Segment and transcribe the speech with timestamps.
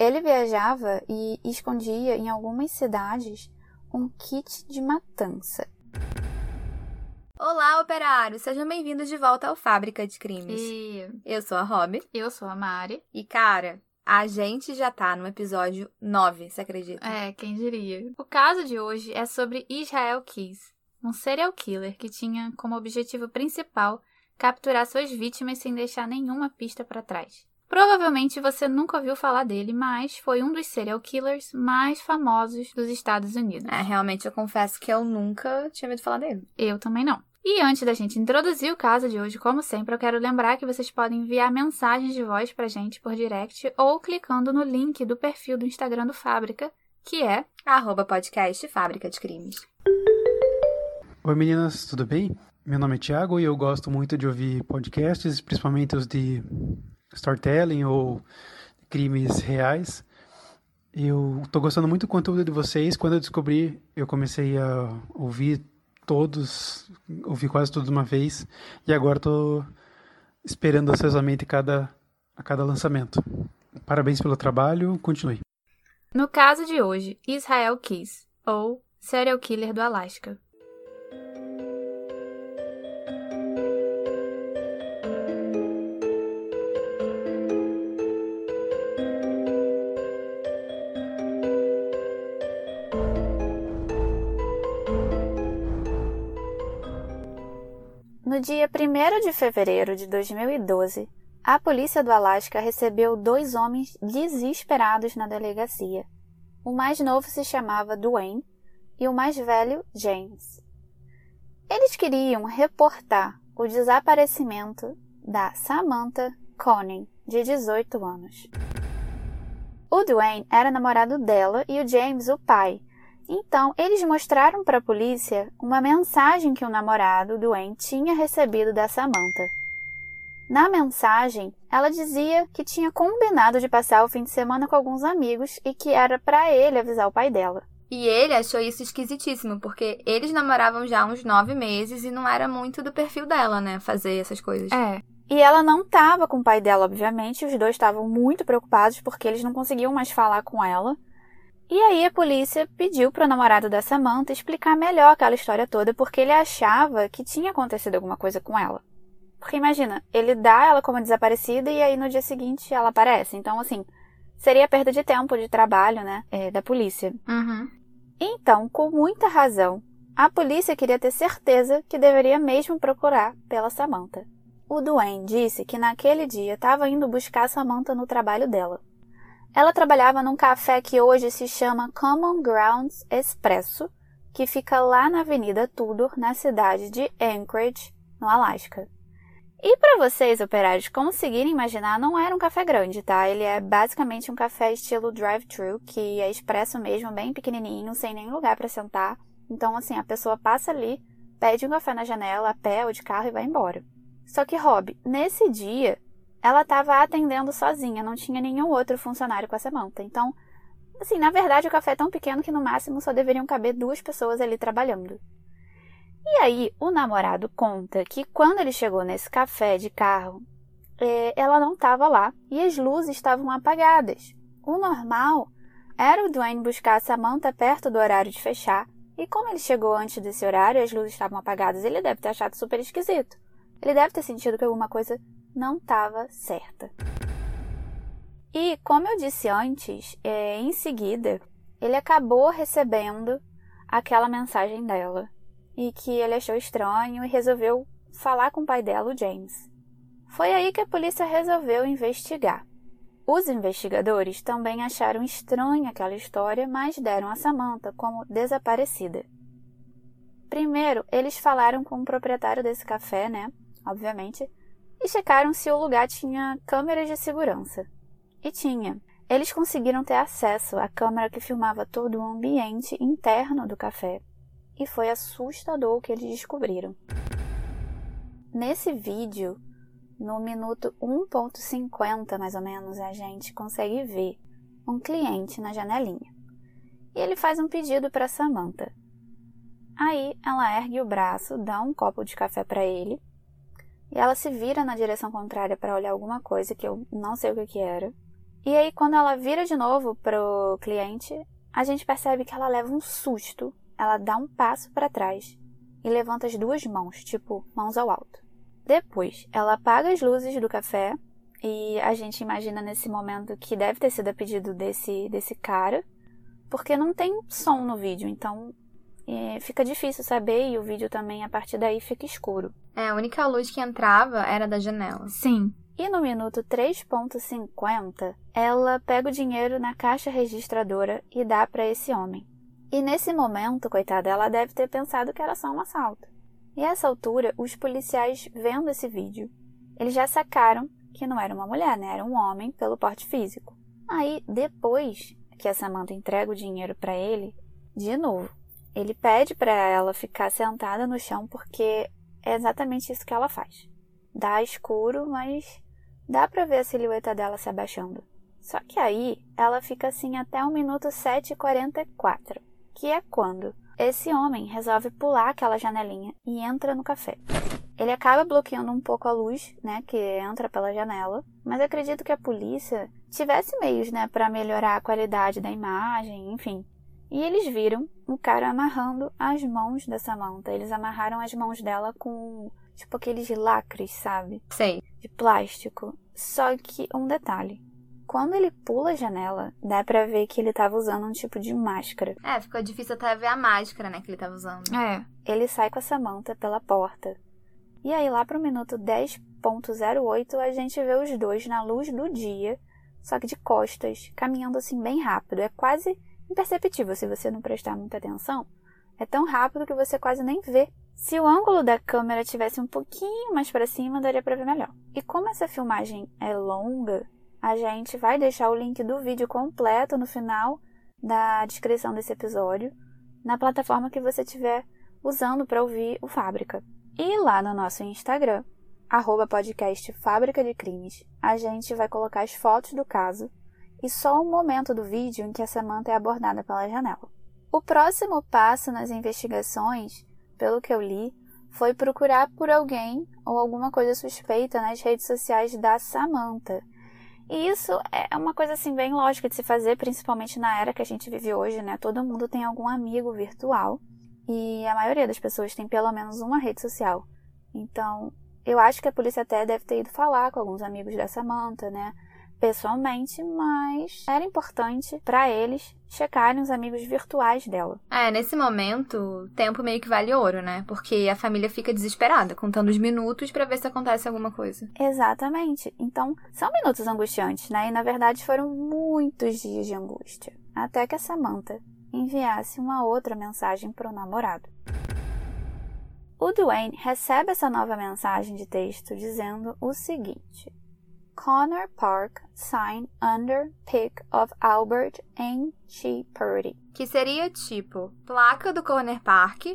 [0.00, 3.50] Ele viajava e escondia em algumas cidades
[3.92, 5.68] um kit de matança.
[7.38, 8.40] Olá, operários!
[8.40, 10.58] Sejam bem-vindos de volta ao Fábrica de Crimes.
[10.58, 12.00] E Eu sou a Rob.
[12.14, 13.02] eu sou a Mari.
[13.12, 17.06] E, cara, a gente já tá no episódio 9, você acredita?
[17.06, 18.10] É, quem diria.
[18.16, 20.72] O caso de hoje é sobre Israel Keys,
[21.04, 24.00] um serial killer que tinha como objetivo principal
[24.38, 27.49] capturar suas vítimas sem deixar nenhuma pista para trás.
[27.70, 32.88] Provavelmente você nunca ouviu falar dele, mas foi um dos serial killers mais famosos dos
[32.88, 33.70] Estados Unidos.
[33.70, 36.42] É, realmente eu confesso que eu nunca tinha ouvido falar dele.
[36.58, 37.22] Eu também não.
[37.44, 40.66] E antes da gente introduzir o caso de hoje, como sempre, eu quero lembrar que
[40.66, 45.16] vocês podem enviar mensagens de voz pra gente por direct ou clicando no link do
[45.16, 46.72] perfil do Instagram do Fábrica,
[47.04, 49.64] que é Arroba podcast Fábrica de Crimes.
[51.22, 52.36] Oi meninas, tudo bem?
[52.66, 56.42] Meu nome é Thiago e eu gosto muito de ouvir podcasts, principalmente os de
[57.12, 58.22] storytelling ou
[58.88, 60.04] crimes reais.
[60.92, 62.96] Eu tô gostando muito do conteúdo de vocês.
[62.96, 65.62] Quando eu descobri, eu comecei a ouvir
[66.04, 66.90] todos,
[67.24, 68.46] ouvi quase todos de uma vez
[68.86, 69.64] e agora tô
[70.44, 71.88] esperando ansiosamente cada
[72.36, 73.22] a cada lançamento.
[73.84, 75.40] Parabéns pelo trabalho, continue.
[76.12, 80.38] No caso de hoje, Israel Keys, ou Serial Killer do Alasca.
[98.40, 101.06] No dia 1 de fevereiro de 2012,
[101.44, 106.06] a polícia do Alasca recebeu dois homens desesperados na delegacia.
[106.64, 108.42] O mais novo se chamava Dwayne
[108.98, 110.64] e o mais velho, James.
[111.68, 118.48] Eles queriam reportar o desaparecimento da Samantha Conning, de 18 anos.
[119.90, 122.80] O Dwayne era namorado dela e o James o pai.
[123.32, 128.88] Então, eles mostraram para a polícia uma mensagem que o namorado, Dwayne, tinha recebido da
[128.88, 129.48] Samantha.
[130.50, 135.04] Na mensagem, ela dizia que tinha combinado de passar o fim de semana com alguns
[135.04, 137.62] amigos e que era para ele avisar o pai dela.
[137.88, 142.26] E ele achou isso esquisitíssimo, porque eles namoravam já há uns nove meses e não
[142.26, 143.78] era muito do perfil dela, né?
[143.78, 144.72] Fazer essas coisas.
[144.72, 145.02] É.
[145.30, 147.44] E ela não estava com o pai dela, obviamente.
[147.44, 150.96] Os dois estavam muito preocupados porque eles não conseguiam mais falar com ela.
[151.70, 155.94] E aí a polícia pediu para o namorado da Samantha explicar melhor aquela história toda,
[155.94, 158.82] porque ele achava que tinha acontecido alguma coisa com ela.
[159.38, 163.36] Porque imagina, ele dá ela como desaparecida e aí no dia seguinte ela aparece.
[163.36, 163.84] Então, assim,
[164.36, 166.24] seria perda de tempo de trabalho, né?
[166.28, 167.14] é, da polícia.
[167.28, 167.68] Uhum.
[168.18, 169.80] Então, com muita razão,
[170.16, 174.26] a polícia queria ter certeza que deveria mesmo procurar pela Samantha.
[174.68, 178.80] O Duane disse que naquele dia estava indo buscar a Samantha no trabalho dela.
[179.54, 183.90] Ela trabalhava num café que hoje se chama Common Grounds Expresso,
[184.32, 188.88] que fica lá na Avenida Tudor, na cidade de Anchorage, no Alasca.
[189.62, 193.28] E para vocês, operários, conseguirem imaginar, não era um café grande, tá?
[193.28, 198.30] Ele é basicamente um café estilo drive-thru, que é expresso mesmo, bem pequenininho, sem nem
[198.30, 199.18] lugar para sentar.
[199.50, 201.02] Então, assim, a pessoa passa ali,
[201.40, 203.84] pede um café na janela, a pé ou de carro e vai embora.
[204.26, 205.98] Só que, Rob, nesse dia,
[206.42, 210.02] ela estava atendendo sozinha, não tinha nenhum outro funcionário com a Samantha.
[210.02, 210.34] Então,
[211.00, 214.00] assim, na verdade, o café é tão pequeno que no máximo só deveriam caber duas
[214.00, 215.20] pessoas ali trabalhando.
[216.24, 220.42] E aí, o namorado conta que quando ele chegou nesse café de carro,
[220.98, 224.34] eh, ela não estava lá e as luzes estavam apagadas.
[224.62, 225.48] O normal
[225.96, 228.86] era o Dwayne buscar a Samantha perto do horário de fechar,
[229.18, 232.28] e como ele chegou antes desse horário e as luzes estavam apagadas, ele deve ter
[232.28, 233.36] achado super esquisito.
[233.82, 235.18] Ele deve ter sentido que alguma coisa
[235.54, 236.90] não estava certa.
[238.52, 241.40] E, como eu disse antes, eh, em seguida,
[241.80, 243.40] ele acabou recebendo
[243.86, 245.28] aquela mensagem dela
[245.76, 249.70] e que ele achou estranho e resolveu falar com o pai dela, o James.
[250.28, 252.66] Foi aí que a polícia resolveu investigar.
[253.26, 259.24] Os investigadores também acharam estranha aquela história, mas deram a Samantha como desaparecida.
[260.48, 263.52] Primeiro, eles falaram com o proprietário desse café, né?
[263.86, 264.50] Obviamente,
[265.00, 267.86] e checaram se o lugar tinha câmeras de segurança.
[268.42, 269.00] E tinha.
[269.28, 274.20] Eles conseguiram ter acesso à câmera que filmava todo o ambiente interno do café
[274.78, 276.96] e foi assustador o que eles descobriram.
[278.52, 279.60] Nesse vídeo,
[280.18, 284.38] no minuto 1.50 mais ou menos, a gente consegue ver
[284.88, 286.34] um cliente na janelinha.
[287.14, 288.92] E ele faz um pedido para Samantha.
[289.96, 293.20] Aí ela ergue o braço, dá um copo de café para ele,
[294.12, 297.52] e ela se vira na direção contrária para olhar alguma coisa que eu não sei
[297.52, 298.12] o que, que era.
[298.64, 301.34] E aí, quando ela vira de novo pro cliente,
[301.72, 303.74] a gente percebe que ela leva um susto.
[303.96, 305.56] Ela dá um passo para trás
[306.02, 308.40] e levanta as duas mãos, tipo, mãos ao alto.
[308.84, 311.14] Depois, ela apaga as luzes do café
[311.62, 316.02] e a gente imagina nesse momento que deve ter sido a pedido desse, desse cara,
[316.68, 318.74] porque não tem som no vídeo, então
[319.26, 322.72] é, fica difícil saber e o vídeo também a partir daí fica escuro.
[322.94, 325.28] É, a única luz que entrava era da janela.
[325.28, 325.72] Sim.
[325.98, 332.12] E no minuto 3.50, ela pega o dinheiro na caixa registradora e dá para esse
[332.12, 332.46] homem.
[332.90, 336.26] E nesse momento, coitada, ela deve ter pensado que era só um assalto.
[336.76, 339.50] E a essa altura, os policiais vendo esse vídeo,
[339.98, 342.14] eles já sacaram que não era uma mulher, né?
[342.14, 343.76] Era um homem pelo porte físico.
[344.08, 347.54] Aí, depois que a Samantha entrega o dinheiro para ele,
[347.94, 348.48] de novo,
[348.94, 352.10] ele pede para ela ficar sentada no chão porque
[352.42, 353.88] é exatamente isso que ela faz.
[354.34, 355.80] Dá escuro, mas
[356.28, 358.24] dá para ver a silhueta dela se abaixando.
[358.60, 362.60] Só que aí ela fica assim até o minuto 7h44,
[362.94, 367.36] que é quando esse homem resolve pular aquela janelinha e entra no café.
[367.98, 372.32] Ele acaba bloqueando um pouco a luz, né, que entra pela janela, mas acredito que
[372.32, 376.82] a polícia tivesse meios, né, para melhorar a qualidade da imagem, enfim.
[377.30, 380.72] E eles viram o cara amarrando as mãos da Samantha.
[380.72, 384.62] Eles amarraram as mãos dela com tipo aqueles lacres, sabe?
[384.70, 385.02] Sei.
[385.20, 386.18] De plástico.
[386.34, 387.80] Só que um detalhe.
[388.26, 391.74] Quando ele pula a janela, dá pra ver que ele tava usando um tipo de
[391.74, 392.36] máscara.
[392.44, 394.84] É, ficou difícil até ver a máscara, né, que ele tava usando.
[394.94, 395.24] É.
[395.44, 397.36] Ele sai com a Samantha pela porta.
[398.04, 402.78] E aí, lá pro minuto 10.08, a gente vê os dois na luz do dia,
[403.20, 405.58] só que de costas, caminhando assim bem rápido.
[405.60, 406.16] É quase
[406.50, 408.66] imperceptível se você não prestar muita atenção.
[409.18, 410.88] É tão rápido que você quase nem vê.
[411.14, 414.90] Se o ângulo da câmera tivesse um pouquinho mais para cima, daria para ver melhor.
[415.14, 417.26] E como essa filmagem é longa,
[417.60, 420.80] a gente vai deixar o link do vídeo completo no final
[421.22, 422.90] da descrição desse episódio,
[423.44, 424.84] na plataforma que você estiver
[425.22, 426.82] usando para ouvir o Fábrica.
[427.18, 428.64] E lá no nosso Instagram,
[429.08, 433.50] arroba podcast Fábrica de Crimes, a gente vai colocar as fotos do caso
[434.02, 437.28] e só um momento do vídeo em que a Samantha é abordada pela janela.
[437.72, 440.26] O próximo passo nas investigações,
[440.58, 441.32] pelo que eu li,
[441.70, 446.82] foi procurar por alguém ou alguma coisa suspeita nas redes sociais da Samantha.
[447.48, 451.02] E isso é uma coisa assim bem lógica de se fazer, principalmente na era que
[451.02, 451.96] a gente vive hoje, né?
[451.98, 454.00] Todo mundo tem algum amigo virtual
[454.48, 457.24] e a maioria das pessoas tem pelo menos uma rede social.
[457.74, 458.32] Então,
[458.64, 461.90] eu acho que a polícia até deve ter ido falar com alguns amigos da Samantha,
[461.90, 462.12] né?
[462.60, 467.98] Pessoalmente, mas era importante para eles checarem os amigos virtuais dela.
[468.10, 470.84] É, nesse momento, tempo meio que vale ouro, né?
[470.86, 474.90] Porque a família fica desesperada, contando os minutos para ver se acontece alguma coisa.
[475.00, 475.94] Exatamente.
[475.98, 477.88] Então, são minutos angustiantes, né?
[477.88, 480.52] E na verdade foram muitos dias de angústia.
[480.74, 481.80] Até que a Samantha
[482.12, 484.68] enviasse uma outra mensagem para o namorado.
[486.38, 490.72] O Dwayne recebe essa nova mensagem de texto dizendo o seguinte:
[491.34, 495.72] Connor Park sign under pic of Albert N.
[495.88, 496.26] G.
[496.34, 496.76] Purdy.
[496.94, 499.66] Que seria tipo placa do Corner Park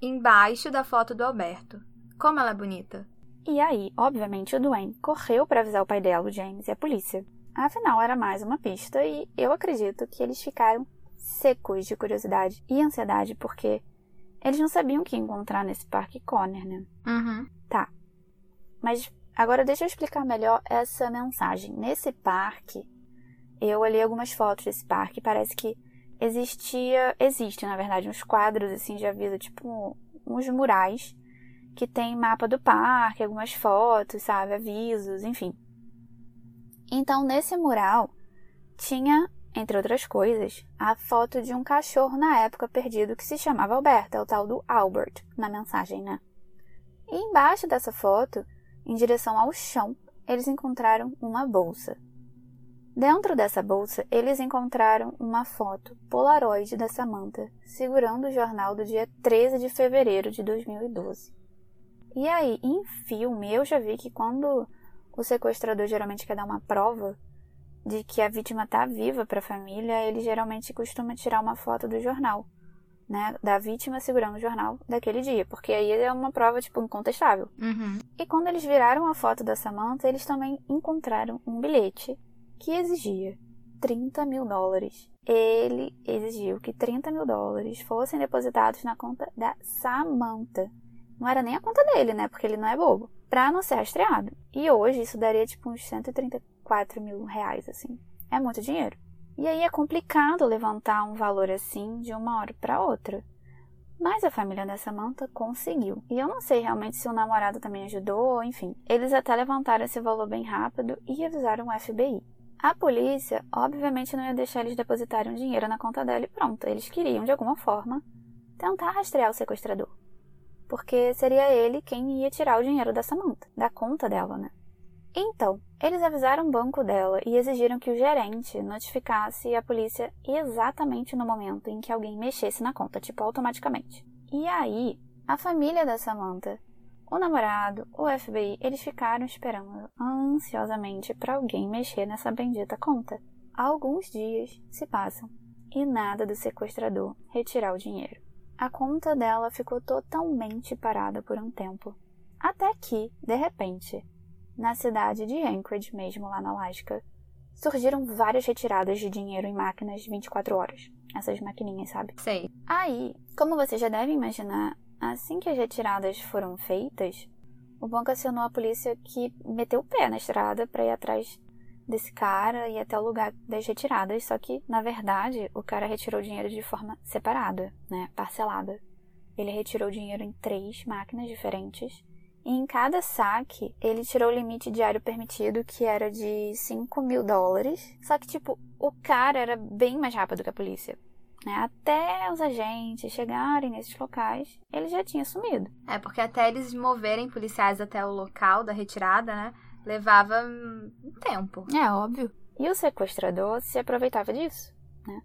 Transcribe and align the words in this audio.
embaixo 0.00 0.70
da 0.70 0.84
foto 0.84 1.14
do 1.14 1.24
Alberto. 1.24 1.80
Como 2.18 2.38
ela 2.38 2.50
é 2.50 2.54
bonita. 2.54 3.08
E 3.46 3.60
aí, 3.60 3.90
obviamente, 3.96 4.56
o 4.56 4.60
Dwayne 4.60 4.94
correu 5.02 5.46
para 5.46 5.60
avisar 5.60 5.82
o 5.82 5.86
pai 5.86 6.00
dela, 6.00 6.26
o 6.26 6.32
James, 6.32 6.66
e 6.66 6.70
a 6.70 6.76
polícia. 6.76 7.24
Afinal, 7.54 8.00
era 8.00 8.16
mais 8.16 8.42
uma 8.42 8.58
pista 8.58 9.04
e 9.04 9.28
eu 9.36 9.52
acredito 9.52 10.06
que 10.06 10.22
eles 10.22 10.42
ficaram 10.42 10.86
secos 11.16 11.86
de 11.86 11.96
curiosidade 11.96 12.64
e 12.68 12.80
ansiedade, 12.80 13.34
porque 13.34 13.82
eles 14.42 14.58
não 14.58 14.68
sabiam 14.68 15.02
o 15.02 15.04
que 15.04 15.16
encontrar 15.16 15.64
nesse 15.64 15.86
parque 15.86 16.20
Conner, 16.20 16.66
né? 16.66 16.84
Uhum. 17.06 17.46
Tá. 17.68 17.88
Mas 18.82 19.10
agora 19.36 19.64
deixa 19.64 19.84
eu 19.84 19.86
explicar 19.86 20.24
melhor 20.24 20.60
essa 20.68 21.10
mensagem. 21.10 21.72
Nesse 21.72 22.12
parque, 22.12 22.82
eu 23.60 23.80
olhei 23.80 24.02
algumas 24.02 24.32
fotos 24.32 24.64
desse 24.64 24.84
parque, 24.84 25.20
parece 25.20 25.54
que 25.54 25.76
existia, 26.20 27.14
existe, 27.18 27.66
na 27.66 27.76
verdade, 27.76 28.08
uns 28.08 28.22
quadros 28.22 28.70
assim 28.72 28.96
de 28.96 29.06
aviso, 29.06 29.38
tipo 29.38 29.96
uns 30.26 30.48
murais 30.48 31.14
que 31.76 31.86
tem 31.86 32.16
mapa 32.16 32.46
do 32.46 32.60
parque, 32.60 33.22
algumas 33.22 33.52
fotos, 33.52 34.22
sabe, 34.22 34.54
avisos, 34.54 35.24
enfim. 35.24 35.52
Então, 36.90 37.24
nesse 37.24 37.56
mural 37.56 38.10
tinha 38.76 39.28
entre 39.54 39.76
outras 39.76 40.04
coisas, 40.04 40.66
a 40.78 40.96
foto 40.96 41.40
de 41.40 41.54
um 41.54 41.62
cachorro 41.62 42.18
na 42.18 42.40
época 42.40 42.68
perdido 42.68 43.14
que 43.14 43.24
se 43.24 43.38
chamava 43.38 43.74
Alberto, 43.74 44.16
é 44.16 44.20
o 44.20 44.26
tal 44.26 44.46
do 44.46 44.64
Albert, 44.66 45.24
na 45.38 45.48
mensagem, 45.48 46.02
né? 46.02 46.18
E 47.08 47.16
embaixo 47.16 47.66
dessa 47.66 47.92
foto, 47.92 48.44
em 48.86 48.94
direção 48.94 49.38
ao 49.38 49.52
chão, 49.52 49.96
eles 50.26 50.46
encontraram 50.46 51.12
uma 51.20 51.46
bolsa. 51.46 51.96
Dentro 52.96 53.34
dessa 53.34 53.62
bolsa, 53.62 54.06
eles 54.10 54.38
encontraram 54.38 55.14
uma 55.18 55.44
foto 55.44 55.96
polaroid 56.08 56.76
da 56.76 56.88
Samantha 56.88 57.50
segurando 57.66 58.28
o 58.28 58.32
jornal 58.32 58.74
do 58.74 58.84
dia 58.84 59.08
13 59.22 59.58
de 59.58 59.68
fevereiro 59.68 60.30
de 60.30 60.42
2012. 60.42 61.34
E 62.14 62.28
aí, 62.28 62.60
em 62.62 62.84
filme, 63.06 63.52
eu 63.52 63.64
já 63.64 63.80
vi 63.80 63.96
que 63.96 64.10
quando 64.10 64.68
o 65.16 65.24
sequestrador 65.24 65.88
geralmente 65.88 66.24
quer 66.24 66.36
dar 66.36 66.44
uma 66.44 66.60
prova, 66.60 67.18
de 67.84 68.02
que 68.04 68.22
a 68.22 68.28
vítima 68.28 68.64
está 68.64 68.86
viva 68.86 69.26
para 69.26 69.40
a 69.40 69.42
família, 69.42 70.06
ele 70.06 70.20
geralmente 70.20 70.72
costuma 70.72 71.14
tirar 71.14 71.40
uma 71.40 71.56
foto 71.56 71.86
do 71.86 72.00
jornal, 72.00 72.46
né, 73.08 73.36
da 73.42 73.58
vítima 73.58 74.00
segurando 74.00 74.36
o 74.36 74.40
jornal 74.40 74.78
daquele 74.88 75.20
dia, 75.20 75.44
porque 75.44 75.72
aí 75.72 75.90
é 75.90 76.12
uma 76.12 76.32
prova 76.32 76.60
tipo 76.60 76.82
incontestável. 76.82 77.48
Uhum. 77.60 77.98
E 78.18 78.26
quando 78.26 78.48
eles 78.48 78.64
viraram 78.64 79.06
a 79.06 79.14
foto 79.14 79.44
da 79.44 79.56
Samantha, 79.56 80.08
eles 80.08 80.24
também 80.24 80.58
encontraram 80.68 81.40
um 81.46 81.60
bilhete 81.60 82.18
que 82.58 82.70
exigia 82.72 83.38
30 83.80 84.24
mil 84.24 84.44
dólares. 84.46 85.10
Ele 85.26 85.94
exigiu 86.06 86.60
que 86.60 86.72
30 86.72 87.10
mil 87.10 87.26
dólares 87.26 87.80
fossem 87.82 88.18
depositados 88.18 88.82
na 88.84 88.96
conta 88.96 89.30
da 89.36 89.54
Samantha. 89.62 90.70
Não 91.18 91.28
era 91.28 91.42
nem 91.42 91.54
a 91.56 91.60
conta 91.60 91.82
dele, 91.84 92.12
né? 92.12 92.28
Porque 92.28 92.46
ele 92.46 92.56
não 92.56 92.68
é 92.68 92.76
bobo. 92.76 93.10
Pra 93.30 93.50
não 93.50 93.62
ser 93.62 93.76
rastreado. 93.76 94.30
E 94.52 94.70
hoje 94.70 95.00
isso 95.00 95.16
daria 95.16 95.46
tipo 95.46 95.70
uns 95.70 95.84
130 95.86 96.42
4 96.64 97.00
mil 97.00 97.24
reais, 97.24 97.68
assim. 97.68 97.98
é 98.30 98.40
muito 98.40 98.60
dinheiro. 98.60 98.96
E 99.36 99.48
aí 99.48 99.62
é 99.62 99.68
complicado 99.68 100.46
levantar 100.46 101.04
um 101.04 101.14
valor 101.14 101.50
assim 101.50 102.00
de 102.00 102.14
uma 102.14 102.38
hora 102.38 102.54
para 102.60 102.80
outra. 102.80 103.24
Mas 104.00 104.22
a 104.22 104.30
família 104.30 104.66
da 104.66 104.76
Samantha 104.76 105.28
conseguiu. 105.28 106.04
E 106.10 106.18
eu 106.18 106.28
não 106.28 106.40
sei 106.40 106.60
realmente 106.60 106.96
se 106.96 107.08
o 107.08 107.12
namorado 107.12 107.58
também 107.58 107.84
ajudou, 107.84 108.42
enfim. 108.44 108.74
Eles 108.88 109.12
até 109.12 109.34
levantaram 109.34 109.84
esse 109.84 110.00
valor 110.00 110.28
bem 110.28 110.44
rápido 110.44 110.96
e 111.06 111.24
avisaram 111.24 111.66
o 111.66 111.80
FBI. 111.80 112.22
A 112.58 112.74
polícia, 112.74 113.44
obviamente, 113.52 114.16
não 114.16 114.24
ia 114.24 114.34
deixar 114.34 114.60
eles 114.60 114.76
depositarem 114.76 115.32
o 115.32 115.36
dinheiro 115.36 115.68
na 115.68 115.78
conta 115.78 116.04
dela 116.04 116.24
e 116.24 116.28
pronto. 116.28 116.66
Eles 116.66 116.88
queriam, 116.88 117.24
de 117.24 117.32
alguma 117.32 117.56
forma, 117.56 118.02
tentar 118.56 118.92
rastrear 118.92 119.30
o 119.30 119.34
sequestrador. 119.34 119.88
Porque 120.68 121.12
seria 121.14 121.52
ele 121.52 121.82
quem 121.82 122.22
ia 122.22 122.30
tirar 122.30 122.58
o 122.58 122.62
dinheiro 122.62 122.92
da 122.92 123.02
Samantha, 123.02 123.48
da 123.56 123.68
conta 123.68 124.08
dela, 124.08 124.38
né? 124.38 124.50
Então, 125.16 125.60
eles 125.80 126.02
avisaram 126.02 126.48
o 126.48 126.50
banco 126.50 126.82
dela 126.82 127.20
e 127.24 127.36
exigiram 127.36 127.78
que 127.78 127.90
o 127.90 127.96
gerente 127.96 128.60
notificasse 128.60 129.54
a 129.54 129.62
polícia 129.62 130.12
exatamente 130.26 131.14
no 131.14 131.24
momento 131.24 131.68
em 131.68 131.80
que 131.80 131.92
alguém 131.92 132.18
mexesse 132.18 132.62
na 132.62 132.72
conta, 132.72 133.00
tipo 133.00 133.22
automaticamente. 133.22 134.04
E 134.32 134.46
aí, 134.48 134.98
a 135.26 135.38
família 135.38 135.86
da 135.86 135.96
Samantha, 135.96 136.58
o 137.08 137.16
namorado, 137.16 137.86
o 137.92 138.08
FBI, 138.08 138.58
eles 138.60 138.82
ficaram 138.82 139.24
esperando 139.24 139.88
ansiosamente 140.00 141.14
para 141.14 141.36
alguém 141.36 141.68
mexer 141.68 142.06
nessa 142.06 142.32
bendita 142.32 142.76
conta. 142.76 143.16
Alguns 143.54 144.10
dias 144.10 144.60
se 144.68 144.84
passam 144.84 145.30
e 145.72 145.86
nada 145.86 146.26
do 146.26 146.34
sequestrador 146.34 147.14
retirar 147.30 147.72
o 147.72 147.78
dinheiro. 147.78 148.20
A 148.58 148.68
conta 148.68 149.14
dela 149.14 149.50
ficou 149.50 149.80
totalmente 149.80 150.74
parada 150.74 151.22
por 151.22 151.38
um 151.38 151.52
tempo. 151.52 151.94
Até 152.40 152.72
que, 152.80 153.12
de 153.22 153.36
repente, 153.36 154.04
na 154.56 154.74
cidade 154.74 155.26
de 155.26 155.42
Anchorage, 155.42 155.94
mesmo 155.94 156.28
lá 156.28 156.40
na 156.40 156.50
Alasca, 156.50 157.02
surgiram 157.54 158.04
várias 158.04 158.46
retiradas 158.46 158.98
de 158.98 159.08
dinheiro 159.08 159.46
em 159.46 159.54
máquinas 159.54 160.02
de 160.02 160.10
24 160.10 160.56
horas. 160.56 160.90
Essas 161.14 161.40
maquininhas, 161.40 161.90
sabe? 161.90 162.14
Sei. 162.18 162.50
Aí, 162.66 163.14
como 163.36 163.56
você 163.56 163.78
já 163.78 163.88
deve 163.88 164.12
imaginar, 164.12 164.76
assim 165.00 165.38
que 165.38 165.48
as 165.48 165.56
retiradas 165.56 166.20
foram 166.20 166.56
feitas, 166.56 167.28
o 167.80 167.86
banco 167.86 168.10
acionou 168.10 168.44
a 168.44 168.50
polícia 168.50 168.96
que 168.96 169.32
meteu 169.44 169.80
o 169.80 169.84
pé 169.84 170.08
na 170.08 170.16
estrada 170.16 170.66
para 170.66 170.84
ir 170.84 170.90
atrás 170.90 171.38
desse 171.86 172.12
cara 172.12 172.68
e 172.68 172.78
até 172.78 172.98
o 172.98 173.02
lugar 173.02 173.32
das 173.46 173.66
retiradas, 173.66 174.24
só 174.24 174.38
que, 174.38 174.62
na 174.66 174.80
verdade, 174.80 175.50
o 175.54 175.62
cara 175.62 175.86
retirou 175.86 176.20
o 176.20 176.24
dinheiro 176.24 176.48
de 176.48 176.62
forma 176.62 176.98
separada, 177.02 177.72
né, 177.90 178.08
parcelada. 178.16 178.80
Ele 179.36 179.50
retirou 179.50 179.88
o 179.88 179.92
dinheiro 179.92 180.22
em 180.22 180.32
três 180.32 180.84
máquinas 180.84 181.28
diferentes 181.28 182.02
e 182.44 182.50
em 182.50 182.66
cada 182.66 183.00
saque, 183.00 183.74
ele 183.80 184.04
tirou 184.04 184.28
o 184.28 184.34
limite 184.34 184.70
diário 184.70 185.00
permitido, 185.00 185.64
que 185.64 185.84
era 185.84 186.10
de 186.10 186.54
5 186.54 187.00
mil 187.00 187.24
dólares. 187.24 187.96
Só 188.02 188.18
que, 188.18 188.26
tipo, 188.26 188.58
o 188.78 188.92
cara 189.02 189.38
era 189.38 189.56
bem 189.56 189.98
mais 189.98 190.14
rápido 190.14 190.42
que 190.42 190.50
a 190.50 190.52
polícia. 190.52 190.98
Né? 191.44 191.52
Até 191.54 192.30
os 192.30 192.40
agentes 192.40 193.12
chegarem 193.12 193.70
nesses 193.70 193.98
locais, 193.98 194.60
ele 194.70 194.88
já 194.88 195.02
tinha 195.02 195.24
sumido. 195.24 195.70
É, 195.86 195.98
porque 195.98 196.20
até 196.20 196.48
eles 196.48 196.74
moverem 196.74 197.30
policiais 197.30 197.80
até 197.80 198.04
o 198.04 198.12
local 198.12 198.62
da 198.62 198.72
retirada, 198.72 199.34
né? 199.34 199.54
Levava 199.84 200.42
um 200.44 201.12
tempo. 201.20 201.66
É, 201.74 201.90
óbvio. 201.90 202.30
E 202.58 202.68
o 202.68 202.74
sequestrador 202.74 203.60
se 203.60 203.78
aproveitava 203.78 204.32
disso, 204.32 204.72
né? 205.06 205.20